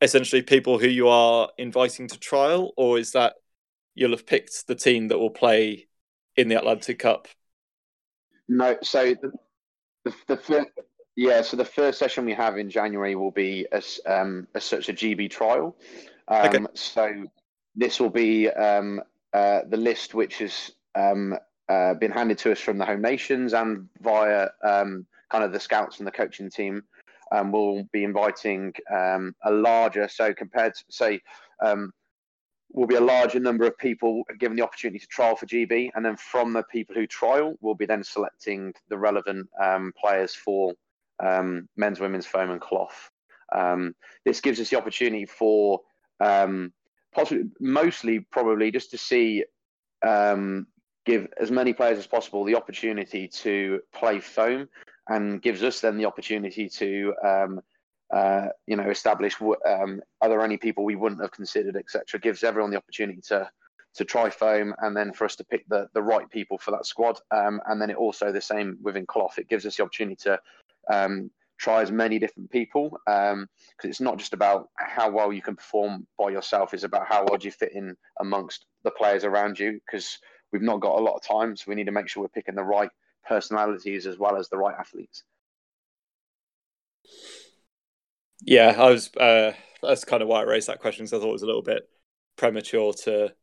essentially 0.00 0.42
people 0.42 0.78
who 0.78 0.88
you 0.88 1.08
are 1.08 1.50
inviting 1.58 2.08
to 2.08 2.18
trial, 2.18 2.72
or 2.76 2.98
is 2.98 3.12
that 3.12 3.34
you'll 3.94 4.10
have 4.10 4.26
picked 4.26 4.66
the 4.66 4.74
team 4.74 5.08
that 5.08 5.18
will 5.18 5.30
play 5.30 5.86
in 6.36 6.48
the 6.48 6.56
Atlantic 6.56 6.98
Cup? 6.98 7.28
No, 8.48 8.76
so 8.82 9.14
the, 9.14 9.32
the, 10.04 10.14
the 10.26 10.36
first, 10.36 10.68
yeah, 11.16 11.42
so 11.42 11.56
the 11.56 11.64
first 11.64 11.98
session 11.98 12.24
we 12.24 12.34
have 12.34 12.58
in 12.58 12.68
January 12.68 13.14
will 13.14 13.30
be 13.30 13.66
as 13.72 14.00
um, 14.06 14.46
as 14.54 14.64
such 14.64 14.88
a 14.88 14.92
GB 14.92 15.30
trial. 15.30 15.76
Um, 16.28 16.48
okay. 16.48 16.66
So 16.74 17.24
this 17.74 18.00
will 18.00 18.10
be 18.10 18.50
um, 18.50 19.00
uh, 19.32 19.60
the 19.68 19.76
list 19.76 20.14
which 20.14 20.40
is 20.40 20.72
um, 20.94 21.36
uh, 21.68 21.94
been 21.94 22.10
handed 22.10 22.38
to 22.38 22.52
us 22.52 22.60
from 22.60 22.78
the 22.78 22.84
home 22.84 23.02
nations 23.02 23.52
and 23.54 23.88
via 24.00 24.48
um, 24.62 25.06
kind 25.30 25.44
of 25.44 25.52
the 25.52 25.60
scouts 25.60 25.98
and 25.98 26.06
the 26.06 26.12
coaching 26.12 26.50
team. 26.50 26.82
Um, 27.32 27.50
we'll 27.50 27.84
be 27.92 28.04
inviting 28.04 28.72
um, 28.94 29.34
a 29.44 29.50
larger, 29.50 30.08
so 30.08 30.34
compared 30.34 30.74
to 30.74 30.84
say, 30.90 31.20
um, 31.62 31.92
will 32.72 32.86
be 32.86 32.96
a 32.96 33.00
larger 33.00 33.40
number 33.40 33.64
of 33.64 33.78
people 33.78 34.22
given 34.38 34.56
the 34.56 34.62
opportunity 34.62 34.98
to 34.98 35.06
trial 35.06 35.36
for 35.36 35.46
GB, 35.46 35.90
and 35.94 36.04
then 36.04 36.16
from 36.16 36.52
the 36.52 36.62
people 36.64 36.94
who 36.94 37.06
trial, 37.06 37.54
we'll 37.60 37.74
be 37.74 37.86
then 37.86 38.04
selecting 38.04 38.74
the 38.88 38.98
relevant 38.98 39.48
um, 39.62 39.92
players 39.98 40.34
for 40.34 40.74
um, 41.20 41.68
men's, 41.76 42.00
women's 42.00 42.26
foam 42.26 42.50
and 42.50 42.60
cloth. 42.60 43.10
This 44.24 44.40
gives 44.40 44.60
us 44.60 44.70
the 44.70 44.76
opportunity 44.76 45.24
for 45.24 45.80
possibly, 47.14 47.44
mostly 47.60 48.20
probably 48.20 48.70
just 48.70 48.90
to 48.90 48.98
see, 48.98 49.44
um, 50.06 50.66
give 51.04 51.28
as 51.38 51.50
many 51.50 51.72
players 51.72 51.98
as 51.98 52.06
possible 52.06 52.44
the 52.44 52.56
opportunity 52.56 53.28
to 53.28 53.80
play 53.92 54.20
foam, 54.20 54.68
and 55.08 55.42
gives 55.42 55.62
us 55.62 55.80
then 55.80 55.96
the 55.98 56.06
opportunity 56.06 56.68
to 56.68 57.14
um, 57.22 57.60
uh, 58.12 58.48
you 58.66 58.76
know, 58.76 58.90
establish 58.90 59.40
um, 59.40 60.00
are 60.20 60.28
there 60.28 60.42
any 60.42 60.56
people 60.56 60.84
we 60.84 60.94
wouldn't 60.94 61.20
have 61.20 61.32
considered, 61.32 61.76
etc. 61.76 62.20
Gives 62.20 62.44
everyone 62.44 62.70
the 62.70 62.76
opportunity 62.76 63.20
to 63.28 63.50
to 63.94 64.04
try 64.04 64.28
foam, 64.28 64.74
and 64.80 64.96
then 64.96 65.12
for 65.12 65.24
us 65.24 65.36
to 65.36 65.44
pick 65.44 65.68
the 65.68 65.88
the 65.94 66.02
right 66.02 66.28
people 66.30 66.58
for 66.58 66.70
that 66.72 66.86
squad. 66.86 67.18
Um, 67.30 67.60
and 67.66 67.80
then 67.80 67.90
it 67.90 67.96
also 67.96 68.30
the 68.30 68.40
same 68.40 68.78
within 68.82 69.06
cloth. 69.06 69.38
It 69.38 69.48
gives 69.48 69.66
us 69.66 69.76
the 69.76 69.82
opportunity 69.82 70.16
to 70.24 70.40
um, 70.92 71.30
try 71.58 71.82
as 71.82 71.90
many 71.90 72.18
different 72.18 72.50
people 72.50 72.90
because 73.06 73.32
um, 73.32 73.48
it's 73.82 74.00
not 74.00 74.18
just 74.18 74.32
about 74.32 74.68
how 74.76 75.10
well 75.10 75.32
you 75.32 75.42
can 75.42 75.56
perform 75.56 76.06
by 76.18 76.30
yourself. 76.30 76.74
It's 76.74 76.84
about 76.84 77.06
how 77.08 77.24
well 77.24 77.38
do 77.38 77.46
you 77.46 77.52
fit 77.52 77.72
in 77.72 77.96
amongst 78.20 78.66
the 78.82 78.90
players 78.90 79.24
around 79.24 79.58
you. 79.58 79.80
Because 79.86 80.18
we've 80.54 80.62
not 80.62 80.80
got 80.80 80.96
a 80.96 81.02
lot 81.02 81.16
of 81.16 81.22
time, 81.22 81.56
so 81.56 81.64
we 81.66 81.74
need 81.74 81.86
to 81.86 81.92
make 81.92 82.08
sure 82.08 82.22
we're 82.22 82.28
picking 82.28 82.54
the 82.54 82.62
right 82.62 82.90
personalities 83.26 84.06
as 84.06 84.18
well 84.18 84.36
as 84.36 84.48
the 84.48 84.56
right 84.56 84.76
athletes. 84.78 85.24
Yeah, 88.40 88.74
I 88.78 88.90
was. 88.90 89.14
Uh, 89.16 89.52
that's 89.82 90.04
kind 90.04 90.22
of 90.22 90.28
why 90.28 90.40
I 90.40 90.44
raised 90.44 90.68
that 90.68 90.78
question 90.78 91.04
because 91.04 91.18
I 91.18 91.20
thought 91.20 91.30
it 91.30 91.32
was 91.32 91.42
a 91.42 91.46
little 91.46 91.60
bit 91.60 91.88
premature 92.36 92.92
to 93.04 93.34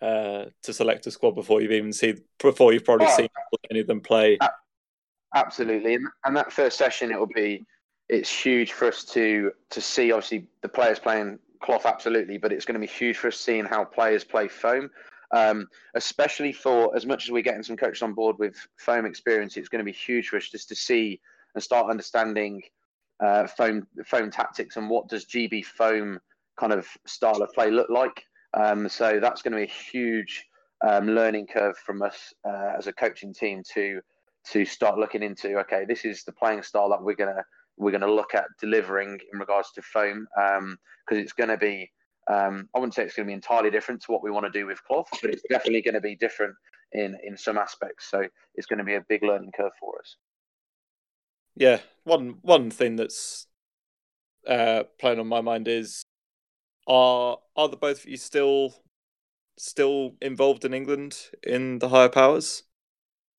uh, 0.00 0.44
to 0.62 0.72
select 0.72 1.06
a 1.06 1.10
squad 1.10 1.32
before 1.32 1.60
you've 1.60 1.72
even 1.72 1.92
seen 1.92 2.22
before 2.38 2.72
you've 2.72 2.84
probably 2.84 3.08
oh, 3.08 3.16
seen 3.16 3.28
any 3.70 3.80
of 3.80 3.86
them 3.86 4.00
play. 4.00 4.38
Absolutely, 5.34 5.96
and, 5.96 6.06
and 6.24 6.34
that 6.34 6.50
first 6.50 6.78
session 6.78 7.10
it 7.12 7.18
will 7.18 7.26
be 7.26 7.66
it's 8.08 8.30
huge 8.30 8.72
for 8.72 8.88
us 8.88 9.04
to 9.04 9.52
to 9.68 9.82
see 9.82 10.12
obviously 10.12 10.46
the 10.62 10.68
players 10.68 10.98
playing 10.98 11.38
cloth 11.60 11.84
absolutely, 11.84 12.38
but 12.38 12.52
it's 12.52 12.64
going 12.64 12.80
to 12.80 12.80
be 12.80 12.90
huge 12.90 13.18
for 13.18 13.28
us 13.28 13.36
seeing 13.36 13.66
how 13.66 13.84
players 13.84 14.24
play 14.24 14.48
foam. 14.48 14.90
Um, 15.30 15.66
especially 15.94 16.52
for 16.52 16.96
as 16.96 17.04
much 17.04 17.24
as 17.24 17.30
we're 17.30 17.42
getting 17.42 17.62
some 17.62 17.76
coaches 17.76 18.02
on 18.02 18.14
board 18.14 18.36
with 18.38 18.56
foam 18.76 19.04
experience, 19.04 19.56
it's 19.56 19.68
going 19.68 19.80
to 19.80 19.84
be 19.84 19.92
huge 19.92 20.28
for 20.28 20.36
us 20.38 20.48
just 20.48 20.68
to 20.70 20.74
see 20.74 21.20
and 21.54 21.62
start 21.62 21.90
understanding 21.90 22.62
uh, 23.20 23.46
foam 23.46 23.86
foam 24.06 24.30
tactics 24.30 24.76
and 24.76 24.88
what 24.88 25.08
does 25.08 25.26
GB 25.26 25.64
foam 25.64 26.18
kind 26.58 26.72
of 26.72 26.86
style 27.06 27.42
of 27.42 27.52
play 27.52 27.70
look 27.70 27.90
like. 27.90 28.24
Um, 28.54 28.88
so 28.88 29.20
that's 29.20 29.42
going 29.42 29.52
to 29.52 29.58
be 29.58 29.64
a 29.64 29.92
huge 29.92 30.46
um, 30.86 31.08
learning 31.08 31.46
curve 31.46 31.76
from 31.78 32.02
us 32.02 32.32
uh, 32.46 32.72
as 32.76 32.86
a 32.86 32.92
coaching 32.92 33.34
team 33.34 33.62
to 33.74 34.00
to 34.52 34.64
start 34.64 34.98
looking 34.98 35.22
into. 35.22 35.58
Okay, 35.60 35.84
this 35.86 36.04
is 36.04 36.24
the 36.24 36.32
playing 36.32 36.62
style 36.62 36.88
that 36.90 37.02
we're 37.02 37.16
gonna 37.16 37.44
we're 37.76 37.90
gonna 37.90 38.10
look 38.10 38.34
at 38.34 38.46
delivering 38.60 39.18
in 39.32 39.38
regards 39.38 39.72
to 39.72 39.82
foam 39.82 40.26
because 40.34 40.58
um, 40.58 40.78
it's 41.10 41.32
going 41.32 41.50
to 41.50 41.56
be. 41.56 41.90
Um, 42.28 42.68
I 42.74 42.78
wouldn't 42.78 42.94
say 42.94 43.04
it's 43.04 43.14
going 43.14 43.26
to 43.26 43.30
be 43.30 43.34
entirely 43.34 43.70
different 43.70 44.02
to 44.02 44.12
what 44.12 44.22
we 44.22 44.30
want 44.30 44.46
to 44.46 44.58
do 44.58 44.66
with 44.66 44.82
cloth, 44.84 45.08
but 45.22 45.30
it's 45.30 45.42
definitely 45.48 45.82
going 45.82 45.94
to 45.94 46.00
be 46.00 46.14
different 46.16 46.54
in 46.92 47.16
in 47.24 47.36
some 47.36 47.58
aspects. 47.58 48.10
So 48.10 48.24
it's 48.54 48.66
going 48.66 48.78
to 48.78 48.84
be 48.84 48.94
a 48.94 49.04
big 49.08 49.22
learning 49.22 49.52
curve 49.56 49.72
for 49.80 49.98
us 49.98 50.16
yeah, 51.58 51.80
one 52.04 52.38
one 52.42 52.70
thing 52.70 52.96
that's 52.96 53.46
uh, 54.46 54.84
playing 54.98 55.18
on 55.18 55.26
my 55.26 55.40
mind 55.40 55.66
is 55.68 56.04
are 56.86 57.38
are 57.56 57.68
the 57.68 57.76
both 57.76 58.04
of 58.04 58.08
you 58.08 58.16
still 58.16 58.74
still 59.58 60.14
involved 60.22 60.64
in 60.64 60.72
England 60.72 61.16
in 61.42 61.80
the 61.80 61.88
higher 61.88 62.08
powers? 62.08 62.62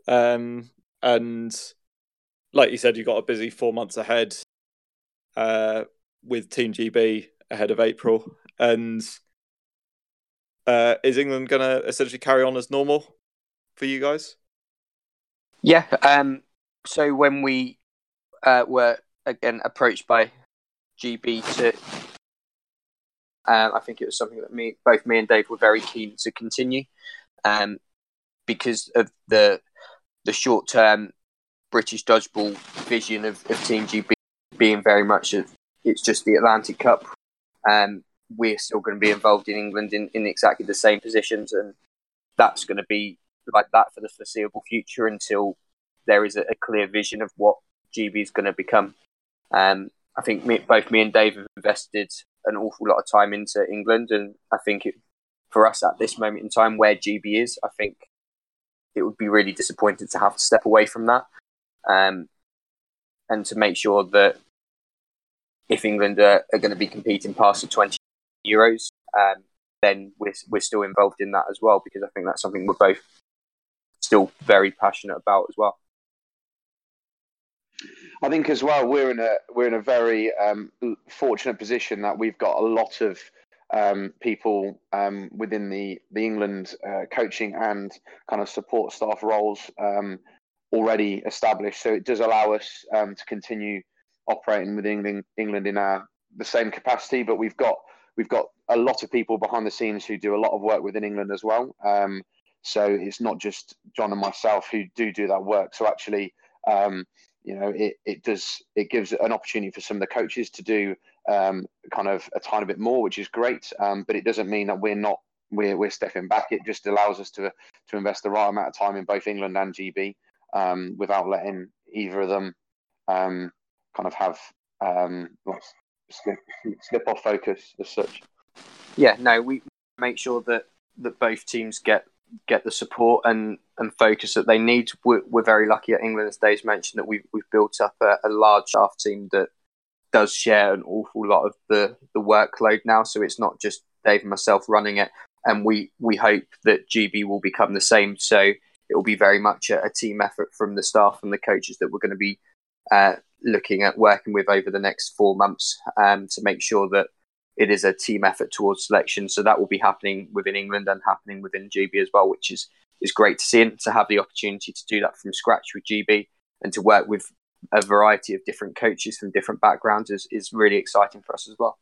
Um, 0.08 0.70
and 1.02 1.56
like 2.54 2.72
you 2.72 2.78
said, 2.78 2.98
you've 2.98 3.06
got 3.06 3.18
a 3.18 3.24
busy 3.24 3.50
four 3.50 3.72
months 3.72 3.96
ahead 3.96 4.36
uh, 5.38 5.86
with 6.24 6.50
Team 6.50 6.74
GB 6.74 7.28
ahead 7.50 7.72
of 7.72 7.80
April. 7.80 8.36
And 8.60 9.02
uh, 10.68 10.96
is 11.04 11.18
England 11.18 11.50
going 11.50 11.62
to 11.62 11.86
essentially 11.88 12.20
carry 12.20 12.44
on 12.44 12.58
as 12.58 12.70
normal 12.70 13.16
for 13.76 13.86
you 13.86 14.00
guys? 14.00 14.36
Yeah. 15.62 15.86
Um, 16.04 16.44
so 16.86 17.14
when 17.14 17.42
we 17.42 17.80
uh, 18.44 18.66
were 18.68 18.98
again 19.26 19.62
approached 19.64 20.08
by 20.08 20.32
GB 21.02 21.56
to. 21.56 21.74
Um, 23.48 23.72
I 23.74 23.80
think 23.80 24.02
it 24.02 24.06
was 24.06 24.18
something 24.18 24.42
that 24.42 24.54
me, 24.54 24.76
both 24.86 25.06
me 25.06 25.18
and 25.18 25.28
Dave, 25.28 25.50
were 25.50 25.58
very 25.58 25.82
keen 25.82 26.16
to 26.20 26.32
continue, 26.32 26.84
um, 27.46 27.80
because 28.46 28.92
of 28.96 29.12
the 29.28 29.62
the 30.26 30.34
short 30.34 30.68
term 30.68 31.12
British 31.72 32.04
dodgeball 32.04 32.56
vision 32.86 33.26
of, 33.26 33.44
of 33.50 33.64
Team 33.64 33.88
GB 33.88 34.12
being 34.58 34.84
very 34.84 35.04
much 35.04 35.34
of 35.34 35.52
it's 35.84 36.02
just 36.02 36.26
the 36.26 36.36
Atlantic 36.36 36.78
Cup. 36.78 37.06
Um, 37.68 38.04
we're 38.36 38.58
still 38.58 38.80
going 38.80 38.96
to 38.96 39.00
be 39.00 39.12
involved 39.12 39.48
in 39.48 39.58
England 39.58 39.94
in, 39.94 40.10
in 40.14 40.26
exactly 40.26 40.66
the 40.66 40.74
same 40.74 41.00
positions, 41.00 41.54
and 41.54 41.74
that's 42.38 42.66
going 42.66 42.78
to 42.78 42.86
be 42.88 43.18
like 43.52 43.68
that 43.74 43.94
for 43.94 44.02
the 44.02 44.10
foreseeable 44.10 44.64
future 44.68 45.08
until 45.08 45.58
there 46.06 46.26
is 46.26 46.36
a, 46.36 46.42
a 46.42 46.56
clear 46.60 46.88
vision 46.88 47.22
of 47.22 47.32
what 47.38 47.58
GB 47.96 48.22
is 48.22 48.32
going 48.32 48.46
to 48.46 48.54
become. 48.54 48.96
Um, 49.52 49.90
I 50.18 50.22
think 50.22 50.46
me, 50.46 50.60
both 50.60 50.92
me 50.92 51.02
and 51.02 51.14
Dave 51.14 51.36
have 51.36 51.48
invested 51.58 52.12
an 52.46 52.56
awful 52.56 52.88
lot 52.88 52.98
of 52.98 53.06
time 53.10 53.34
into 53.34 53.66
England, 53.72 54.12
and 54.12 54.36
I 54.52 54.58
think 54.58 54.86
it, 54.86 54.96
for 55.50 55.66
us 55.66 55.84
at 55.84 55.98
this 55.98 56.18
moment 56.18 56.44
in 56.44 56.50
time, 56.50 56.78
where 56.78 56.96
GB 56.96 57.42
is, 57.42 57.58
I 57.64 57.70
think 57.78 57.96
it 58.96 59.04
would 59.04 59.18
be 59.18 59.30
really 59.30 59.54
disappointing 59.54 60.08
to 60.10 60.20
have 60.20 60.36
to 60.36 60.44
step 60.44 60.66
away 60.66 60.86
from 60.86 61.06
that, 61.08 61.26
um, 61.88 62.30
and 63.30 63.46
to 63.46 63.56
make 63.56 63.78
sure 63.78 64.04
that 64.04 64.38
if 65.70 65.86
England 65.86 66.20
are, 66.20 66.44
are 66.52 66.60
going 66.60 66.72
to 66.72 66.78
be 66.78 66.88
competing 66.88 67.34
past 67.34 67.62
the 67.62 67.68
20 67.68 67.99
Euros, 68.46 68.92
um, 69.18 69.44
then 69.82 70.12
we're, 70.20 70.34
we're 70.50 70.60
still 70.60 70.84
involved 70.84 71.18
in 71.20 71.32
that 71.32 71.46
as 71.50 71.60
well, 71.62 71.82
because 71.84 72.04
I 72.04 72.10
think 72.14 72.26
that's 72.26 72.42
something 72.42 72.66
we're 72.66 72.74
both 72.74 73.02
still 74.02 74.32
very 74.42 74.72
passionate 74.72 75.18
about 75.18 75.46
as 75.50 75.56
well. 75.58 75.78
I 78.22 78.30
think 78.30 78.50
as 78.50 78.62
well 78.62 78.86
we're 78.86 79.12
in 79.12 79.20
a 79.20 79.36
we're 79.54 79.68
in 79.68 79.74
a 79.74 79.82
very 79.82 80.34
um, 80.36 80.72
fortunate 81.08 81.58
position 81.58 82.02
that 82.02 82.18
we've 82.18 82.38
got 82.38 82.58
a 82.58 82.66
lot 82.66 83.00
of 83.00 83.18
um, 83.74 84.14
people 84.20 84.82
um, 84.92 85.30
within 85.32 85.70
the 85.70 86.00
the 86.12 86.26
England 86.26 86.76
uh, 86.86 87.06
coaching 87.12 87.56
and 87.56 87.92
kind 88.30 88.42
of 88.42 88.50
support 88.50 88.92
staff 88.92 89.24
roles 89.24 89.72
um, 89.80 90.20
already 90.74 91.24
established. 91.26 91.82
So 91.82 91.94
it 91.94 92.04
does 92.04 92.20
allow 92.20 92.54
us 92.54 92.86
um, 92.94 93.16
to 93.16 93.26
continue 93.26 93.82
operating 94.28 94.76
with 94.76 94.86
England 94.86 95.24
England 95.38 95.68
in 95.68 95.78
our 95.78 96.06
the 96.36 96.46
same 96.46 96.72
capacity, 96.72 97.24
but 97.24 97.38
we've 97.38 97.58
got 97.58 97.76
we've 98.18 98.30
got 98.30 98.48
a 98.70 98.78
lot 98.78 99.04
of 99.04 99.12
people 99.12 99.38
behind 99.38 99.66
the 99.66 99.72
scenes 99.72 100.06
who 100.06 100.18
do 100.18 100.36
a 100.36 100.40
lot 100.40 100.54
of 100.54 100.62
work 100.62 100.82
within 100.84 101.04
England 101.04 101.32
as 101.32 101.44
well. 101.44 101.76
Um, 101.86 102.22
so 102.62 102.86
it's 102.86 103.22
not 103.22 103.40
just 103.40 103.76
John 103.96 104.12
and 104.12 104.22
myself 104.22 104.68
who 104.72 104.84
do 104.96 105.12
do 105.12 105.28
that 105.28 105.44
work. 105.44 105.74
So 105.74 105.88
actually, 105.88 106.34
um, 106.68 107.06
you 107.44 107.56
know, 107.56 107.70
it, 107.70 107.96
it 108.06 108.24
does 108.24 108.62
it 108.76 108.90
gives 108.90 109.14
an 109.14 109.32
opportunity 109.32 109.72
for 109.72 109.82
some 109.82 109.98
of 109.98 110.02
the 110.02 110.08
coaches 110.08 110.50
to 110.52 110.64
do 110.64 110.96
um, 111.30 111.66
kind 111.94 112.08
of 112.08 112.30
a 112.36 112.40
tiny 112.40 112.66
bit 112.66 112.80
more, 112.80 113.02
which 113.02 113.18
is 113.18 113.28
great. 113.28 113.72
Um, 113.80 114.04
but 114.06 114.16
it 114.16 114.26
doesn't 114.26 114.50
mean 114.50 114.68
that 114.68 114.80
we're 114.80 114.96
not 114.96 115.20
we're 115.52 115.78
we're 115.78 115.90
stepping 115.90 116.28
back. 116.28 116.48
It 116.52 116.66
just 116.66 116.86
allows 116.88 117.20
us 117.20 117.32
to 117.32 117.52
to 117.90 117.98
invest 117.98 118.24
the 118.24 118.30
right 118.30 118.50
amount 118.50 118.68
of 118.68 118.78
time 118.78 118.96
in 118.98 119.06
both 119.06 119.28
England 119.28 119.58
and 119.58 119.74
GB 119.74 120.16
um, 120.54 120.96
without 120.98 121.30
letting 121.30 121.70
either 121.94 122.22
of 122.22 122.30
them 122.30 122.54
um, 123.08 123.52
kind 123.96 124.08
of 124.08 124.14
have 124.14 124.38
um, 124.82 125.30
slip, 126.82 127.08
off 127.08 127.22
focus 127.24 127.74
as 127.80 127.90
such. 127.90 128.22
Yeah, 128.96 129.16
no, 129.20 129.42
we 129.42 129.62
make 129.98 130.18
sure 130.18 130.42
that 130.48 130.66
that 131.02 131.20
both 131.20 131.46
teams 131.46 131.80
get 131.80 132.06
get 132.48 132.64
the 132.64 132.72
support 132.72 133.24
and, 133.26 133.58
and 133.78 133.94
focus 133.98 134.34
that 134.36 134.48
they 134.48 134.58
need. 134.58 134.92
We're, 135.04 135.22
we're 135.28 135.44
very 135.44 135.68
lucky 135.68 135.94
at 135.94 136.02
England, 136.02 136.30
as 136.30 136.38
Dave's 136.38 136.66
mentioned, 136.66 137.00
that 137.00 137.08
we've 137.08 137.26
we've 137.34 137.50
built 137.52 137.78
up 137.82 137.96
a, 138.02 138.16
a 138.24 138.30
large 138.30 138.68
staff 138.68 138.96
team 139.00 139.30
that 139.32 139.50
does 140.12 140.34
share 140.34 140.74
an 140.74 140.84
awful 140.84 141.28
lot 141.28 141.46
of 141.46 141.54
the 141.70 141.96
the 142.14 142.22
workload 142.22 142.82
now. 142.86 143.04
So 143.04 143.22
it's 143.22 143.40
not 143.40 143.60
just 143.60 143.84
Dave 144.06 144.22
and 144.22 144.30
myself 144.30 144.66
running 144.68 144.98
it, 144.98 145.10
and 145.46 145.66
we 145.66 145.92
we 146.00 146.16
hope 146.16 146.44
that 146.64 146.90
GB 146.90 147.26
will 147.26 147.40
become 147.40 147.74
the 147.74 147.82
same. 147.82 148.18
So 148.18 148.40
it 148.40 148.96
will 148.96 149.04
be 149.04 149.16
very 149.16 149.40
much 149.40 149.70
a, 149.70 149.84
a 149.84 149.90
team 149.90 150.22
effort 150.22 150.50
from 150.58 150.76
the 150.76 150.84
staff 150.84 151.20
and 151.24 151.32
the 151.32 151.38
coaches 151.38 151.78
that 151.80 151.92
we're 151.92 152.00
going 152.00 152.10
to 152.12 152.18
be 152.18 152.40
uh, 152.92 153.16
looking 153.44 153.84
at 153.84 153.98
working 153.98 154.34
with 154.34 154.50
over 154.50 154.70
the 154.70 154.80
next 154.80 155.16
four 155.16 155.36
months 155.36 155.80
um, 156.02 156.28
to 156.32 156.42
make 156.42 156.62
sure 156.62 156.90
that 156.90 157.08
it 157.58 157.70
is 157.70 157.84
a 157.84 157.94
team 157.94 158.24
effort 158.24 158.52
towards 158.52 158.88
selection. 158.88 159.28
So 159.28 159.44
that 159.44 159.60
will 159.60 159.68
be 159.68 159.78
happening 159.78 160.30
within 160.34 160.56
England 160.56 160.88
and 160.88 161.02
happening 161.06 161.42
within 161.42 161.70
GB 161.70 162.02
as 162.02 162.10
well, 162.14 162.30
which 162.30 162.52
is 162.52 162.68
is 163.02 163.12
great 163.12 163.38
to 163.40 163.46
see 163.46 163.62
and 163.62 163.80
to 163.80 163.92
have 163.92 164.08
the 164.10 164.20
opportunity 164.20 164.74
to 164.74 164.86
do 164.88 165.00
that 165.00 165.18
from 165.18 165.34
scratch 165.34 165.70
with 165.74 165.86
GB 165.86 166.28
and 166.62 166.74
to 166.74 166.82
work 166.82 167.08
with 167.08 167.32
a 167.72 167.82
variety 167.82 168.34
of 168.34 168.44
different 168.46 168.76
coaches 168.76 169.18
from 169.18 169.32
different 169.32 169.62
backgrounds 169.62 170.10
is, 170.10 170.28
is 170.32 170.52
really 170.54 170.78
exciting 170.78 171.22
for 171.22 171.34
us 171.34 171.48
as 171.50 171.56
well. 171.58 171.78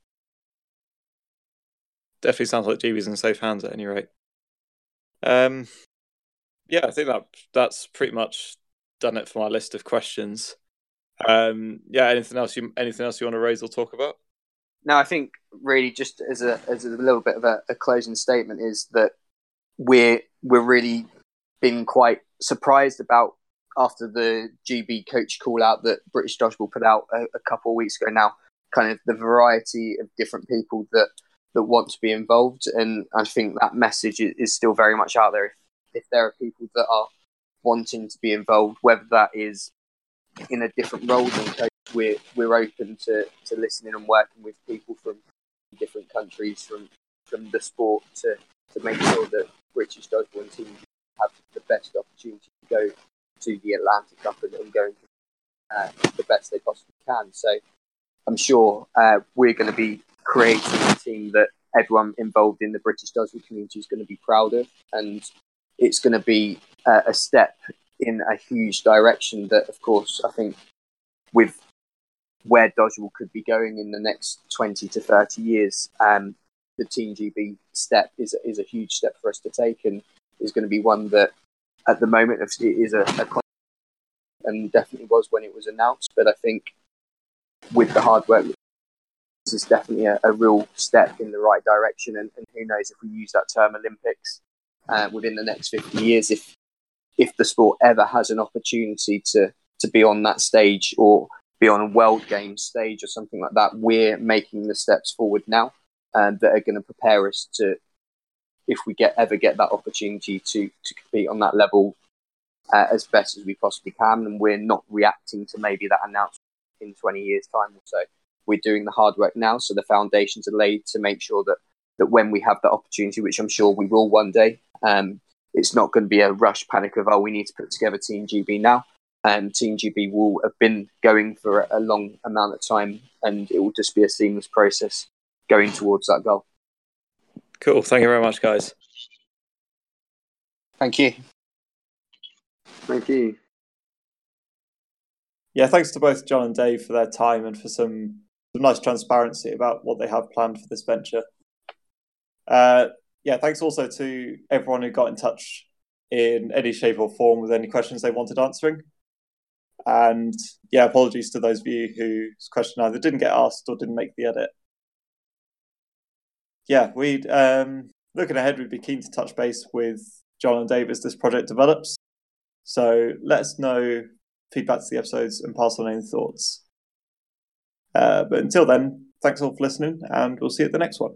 Definitely 2.21 2.45
sounds 2.47 2.67
like 2.67 2.79
GB's 2.79 3.07
in 3.07 3.15
safe 3.15 3.39
hands 3.39 3.63
at 3.63 3.73
any 3.73 3.85
rate. 3.85 4.07
Um, 5.23 5.67
yeah, 6.67 6.81
I 6.83 6.91
think 6.91 7.07
that 7.07 7.25
that's 7.53 7.87
pretty 7.87 8.13
much 8.13 8.57
done 8.99 9.17
it 9.17 9.29
for 9.29 9.39
my 9.39 9.47
list 9.47 9.75
of 9.75 9.83
questions. 9.83 10.55
Um, 11.25 11.79
yeah, 11.89 12.09
anything 12.09 12.37
else 12.37 12.55
you 12.55 12.73
anything 12.77 13.05
else 13.05 13.19
you 13.19 13.27
want 13.27 13.35
to 13.35 13.39
raise 13.39 13.63
or 13.63 13.69
talk 13.69 13.93
about? 13.93 14.17
No, 14.85 14.95
I 14.95 15.03
think 15.03 15.31
really 15.51 15.91
just 15.91 16.21
as 16.29 16.41
a 16.41 16.59
as 16.67 16.85
a 16.85 16.89
little 16.89 17.21
bit 17.21 17.37
of 17.37 17.43
a, 17.43 17.61
a 17.69 17.75
closing 17.75 18.15
statement 18.15 18.61
is 18.61 18.87
that 18.91 19.11
we're 19.77 20.21
we're 20.43 20.61
really 20.61 21.05
been 21.61 21.85
quite 21.85 22.19
surprised 22.39 22.99
about 22.99 23.35
after 23.77 24.07
the 24.07 24.49
GB 24.69 25.09
coach 25.09 25.39
call 25.39 25.63
out 25.63 25.83
that 25.83 25.99
British 26.11 26.37
Dodgeball 26.37 26.71
put 26.71 26.83
out 26.83 27.05
a, 27.13 27.23
a 27.35 27.39
couple 27.47 27.71
of 27.71 27.75
weeks 27.75 27.99
ago 27.99 28.11
now, 28.11 28.33
kind 28.73 28.91
of 28.91 28.99
the 29.05 29.13
variety 29.13 29.95
of 29.99 30.07
different 30.17 30.47
people 30.47 30.87
that 30.91 31.09
that 31.53 31.63
want 31.63 31.89
to 31.89 31.97
be 32.01 32.11
involved, 32.11 32.67
and 32.67 33.05
I 33.15 33.23
think 33.23 33.59
that 33.59 33.73
message 33.73 34.19
is 34.19 34.53
still 34.53 34.73
very 34.73 34.95
much 34.95 35.15
out 35.15 35.31
there. 35.31 35.45
If, 35.45 35.53
if 35.93 36.03
there 36.11 36.25
are 36.25 36.35
people 36.39 36.67
that 36.75 36.85
are 36.89 37.07
wanting 37.63 38.09
to 38.09 38.17
be 38.21 38.31
involved, 38.31 38.77
whether 38.81 39.05
that 39.09 39.31
is 39.33 39.71
in 40.49 40.61
a 40.63 40.69
different 40.77 41.09
role 41.09 41.27
than 41.27 41.45
coach, 41.53 41.69
we're 41.93 42.17
we're 42.35 42.55
open 42.55 42.97
to, 43.05 43.25
to 43.45 43.55
listening 43.55 43.93
and 43.93 44.07
working 44.07 44.43
with 44.43 44.55
people 44.67 44.95
from 44.95 45.17
different 45.79 46.11
countries, 46.11 46.63
from 46.63 46.89
from 47.25 47.49
the 47.51 47.59
sport 47.59 48.03
to 48.15 48.35
to 48.73 48.83
make 48.83 48.99
sure 49.01 49.25
that 49.27 49.47
British 49.73 50.07
dodgeball 50.07 50.53
team 50.55 50.67
have 51.21 51.31
the 51.53 51.61
best 51.61 51.95
opportunity 51.95 52.49
to 52.61 52.69
go 52.69 52.89
to 53.39 53.59
the 53.63 53.73
Atlantic 53.73 54.21
Cup 54.21 54.41
and, 54.43 54.53
and 54.53 54.73
going 54.73 54.93
uh, 55.75 55.89
the 56.15 56.23
best 56.23 56.51
they 56.51 56.59
possibly 56.59 56.93
can. 57.07 57.31
So 57.31 57.49
I'm 58.27 58.37
sure 58.37 58.87
uh, 58.95 59.19
we're 59.35 59.53
going 59.53 59.71
to 59.71 59.75
be 59.75 60.01
creating 60.23 60.79
a 60.89 60.95
team 60.95 61.31
that 61.31 61.49
everyone 61.77 62.13
involved 62.17 62.61
in 62.61 62.71
the 62.71 62.79
British 62.79 63.11
dodgeball 63.11 63.45
community 63.47 63.79
is 63.79 63.87
going 63.87 63.99
to 63.99 64.05
be 64.05 64.19
proud 64.23 64.53
of, 64.53 64.67
and 64.93 65.23
it's 65.77 65.99
going 65.99 66.13
to 66.13 66.19
be 66.19 66.59
uh, 66.85 67.01
a 67.07 67.13
step 67.13 67.55
in 67.99 68.21
a 68.21 68.35
huge 68.35 68.83
direction. 68.83 69.47
That, 69.49 69.69
of 69.69 69.81
course, 69.81 70.21
I 70.23 70.31
think 70.31 70.55
with 71.33 71.59
where 72.43 72.73
dodgeball 72.77 73.13
could 73.13 73.31
be 73.33 73.43
going 73.43 73.77
in 73.77 73.91
the 73.91 73.99
next 73.99 74.39
20 74.55 74.87
to 74.87 75.01
30 75.01 75.41
years, 75.41 75.89
um, 75.99 76.35
the 76.77 76.85
Team 76.85 77.15
GB 77.15 77.57
step 77.73 78.11
is 78.17 78.35
is 78.45 78.59
a 78.59 78.63
huge 78.63 78.93
step 78.93 79.15
for 79.21 79.29
us 79.29 79.39
to 79.39 79.49
take, 79.49 79.83
and 79.85 80.01
is 80.39 80.51
going 80.51 80.63
to 80.63 80.69
be 80.69 80.81
one 80.81 81.09
that 81.09 81.31
at 81.87 81.99
the 81.99 82.07
moment 82.07 82.41
it 82.41 82.63
is 82.63 82.93
a, 82.93 83.01
a 83.01 83.25
and 84.43 84.71
definitely 84.71 85.07
was 85.07 85.27
when 85.29 85.43
it 85.43 85.53
was 85.53 85.67
announced. 85.67 86.11
But 86.15 86.27
I 86.27 86.33
think 86.41 86.73
with 87.73 87.93
the 87.93 88.01
hard 88.01 88.27
work, 88.27 88.45
this 89.45 89.53
is 89.53 89.63
definitely 89.63 90.05
a, 90.05 90.19
a 90.23 90.31
real 90.31 90.67
step 90.75 91.19
in 91.19 91.31
the 91.31 91.39
right 91.39 91.63
direction. 91.63 92.17
And, 92.17 92.29
and, 92.37 92.45
who 92.53 92.65
knows 92.65 92.91
if 92.91 92.97
we 93.01 93.09
use 93.09 93.31
that 93.33 93.47
term 93.53 93.75
Olympics 93.75 94.41
uh, 94.89 95.09
within 95.11 95.35
the 95.35 95.43
next 95.43 95.69
50 95.69 96.03
years, 96.03 96.31
if 96.31 96.55
if 97.17 97.35
the 97.37 97.45
sport 97.45 97.77
ever 97.81 98.05
has 98.05 98.29
an 98.29 98.39
opportunity 98.39 99.21
to 99.33 99.51
to 99.79 99.87
be 99.89 100.03
on 100.03 100.23
that 100.23 100.41
stage 100.41 100.95
or 100.97 101.27
be 101.59 101.67
on 101.67 101.81
a 101.81 101.85
world 101.85 102.25
game 102.27 102.57
stage 102.57 103.03
or 103.03 103.07
something 103.07 103.39
like 103.39 103.51
that, 103.53 103.71
we're 103.75 104.17
making 104.17 104.67
the 104.67 104.75
steps 104.75 105.11
forward 105.11 105.43
now 105.47 105.71
um, 106.13 106.37
that 106.41 106.51
are 106.51 106.59
going 106.59 106.75
to 106.75 106.81
prepare 106.81 107.27
us 107.27 107.47
to 107.53 107.75
if 108.67 108.79
we 108.85 108.93
get 108.93 109.13
ever 109.17 109.35
get 109.35 109.57
that 109.57 109.71
opportunity 109.71 110.39
to 110.39 110.69
to 110.83 110.93
compete 110.95 111.27
on 111.29 111.39
that 111.39 111.55
level 111.55 111.95
uh, 112.73 112.85
as 112.91 113.05
best 113.05 113.37
as 113.37 113.45
we 113.45 113.55
possibly 113.55 113.91
can, 113.91 114.25
and 114.25 114.39
we're 114.39 114.57
not 114.57 114.83
reacting 114.89 115.45
to 115.45 115.57
maybe 115.57 115.87
that 115.87 115.99
announcement 116.03 116.41
in 116.81 116.93
20 116.93 117.21
years' 117.21 117.47
time 117.47 117.75
or 117.75 117.81
so. 117.85 117.99
We're 118.45 118.59
doing 118.63 118.85
the 118.85 118.91
hard 118.91 119.15
work 119.17 119.35
now, 119.35 119.57
so 119.57 119.73
the 119.73 119.83
foundations 119.83 120.47
are 120.47 120.55
laid 120.55 120.85
to 120.87 120.99
make 120.99 121.21
sure 121.21 121.43
that 121.45 121.57
that 121.97 122.07
when 122.07 122.29
we 122.29 122.39
have 122.41 122.57
that 122.61 122.71
opportunity, 122.71 123.21
which 123.21 123.39
I'm 123.39 123.49
sure 123.49 123.71
we 123.71 123.87
will 123.87 124.09
one 124.09 124.31
day, 124.31 124.59
um, 124.83 125.19
it's 125.53 125.73
not 125.73 125.91
going 125.91 126.03
to 126.03 126.09
be 126.09 126.21
a 126.21 126.31
rush 126.31 126.67
panic 126.67 126.97
of 126.97 127.07
oh 127.07 127.19
we 127.19 127.31
need 127.31 127.47
to 127.47 127.53
put 127.57 127.71
together 127.71 127.97
Team 127.97 128.27
GB 128.27 128.61
now. 128.61 128.83
Um, 129.23 129.51
Team 129.51 129.77
GB 129.77 130.11
will 130.11 130.39
have 130.43 130.57
been 130.59 130.89
going 131.03 131.35
for 131.35 131.67
a 131.71 131.79
long 131.79 132.17
amount 132.23 132.53
of 132.53 132.61
time, 132.65 133.01
and 133.23 133.49
it 133.51 133.59
will 133.59 133.73
just 133.73 133.95
be 133.95 134.03
a 134.03 134.09
seamless 134.09 134.47
process 134.47 135.07
going 135.49 135.71
towards 135.71 136.07
that 136.07 136.21
goal. 136.23 136.45
Cool. 137.59 137.81
Thank 137.81 138.01
you 138.01 138.07
very 138.07 138.21
much, 138.21 138.41
guys. 138.41 138.73
Thank 140.77 140.99
you. 140.99 141.13
Thank 142.65 143.09
you. 143.09 143.35
Yeah, 145.53 145.67
thanks 145.67 145.91
to 145.91 145.99
both 145.99 146.27
John 146.27 146.43
and 146.43 146.55
Dave 146.55 146.83
for 146.83 146.93
their 146.93 147.09
time 147.09 147.45
and 147.45 147.59
for 147.59 147.67
some, 147.67 148.19
some 148.53 148.61
nice 148.61 148.79
transparency 148.79 149.51
about 149.51 149.83
what 149.83 149.97
they 149.97 150.07
have 150.07 150.31
planned 150.31 150.61
for 150.61 150.67
this 150.69 150.83
venture. 150.83 151.23
Uh, 152.47 152.89
yeah, 153.27 153.37
thanks 153.37 153.61
also 153.61 153.87
to 153.87 154.37
everyone 154.49 154.81
who 154.81 154.89
got 154.89 155.09
in 155.09 155.15
touch 155.15 155.67
in 156.09 156.51
any 156.55 156.73
shape 156.73 156.97
or 156.99 157.13
form 157.15 157.41
with 157.41 157.51
any 157.51 157.67
questions 157.67 158.01
they 158.01 158.11
wanted 158.11 158.39
answering. 158.39 158.81
And 159.85 160.33
yeah, 160.71 160.85
apologies 160.85 161.29
to 161.31 161.39
those 161.39 161.61
of 161.61 161.67
you 161.67 161.93
whose 161.95 162.49
question 162.51 162.83
either 162.83 162.97
didn't 162.97 163.19
get 163.19 163.31
asked 163.31 163.65
or 163.67 163.77
didn't 163.77 163.95
make 163.95 164.15
the 164.17 164.25
edit 164.25 164.49
yeah, 166.67 166.91
we 166.95 167.23
um, 167.27 167.89
looking 168.15 168.37
ahead, 168.37 168.59
we'd 168.59 168.69
be 168.69 168.79
keen 168.79 169.01
to 169.01 169.11
touch 169.11 169.35
base 169.35 169.65
with 169.73 170.01
John 170.41 170.57
and 170.57 170.69
Dave 170.69 170.89
as 170.89 171.01
this 171.01 171.15
project 171.15 171.47
develops. 171.47 171.97
So 172.63 173.13
let 173.23 173.41
us 173.41 173.57
know 173.57 174.03
feedback 174.53 174.79
to 174.79 174.85
the 174.91 174.97
episodes 174.97 175.41
and 175.41 175.55
pass 175.55 175.79
on 175.79 175.87
any 175.91 176.01
thoughts. 176.01 176.65
Uh, 177.95 178.25
but 178.25 178.39
until 178.39 178.65
then, 178.65 179.07
thanks 179.23 179.41
all 179.41 179.55
for 179.55 179.63
listening, 179.63 180.01
and 180.09 180.37
we'll 180.39 180.49
see 180.49 180.63
you 180.63 180.67
at 180.67 180.73
the 180.73 180.77
next 180.77 180.99
one. 180.99 181.15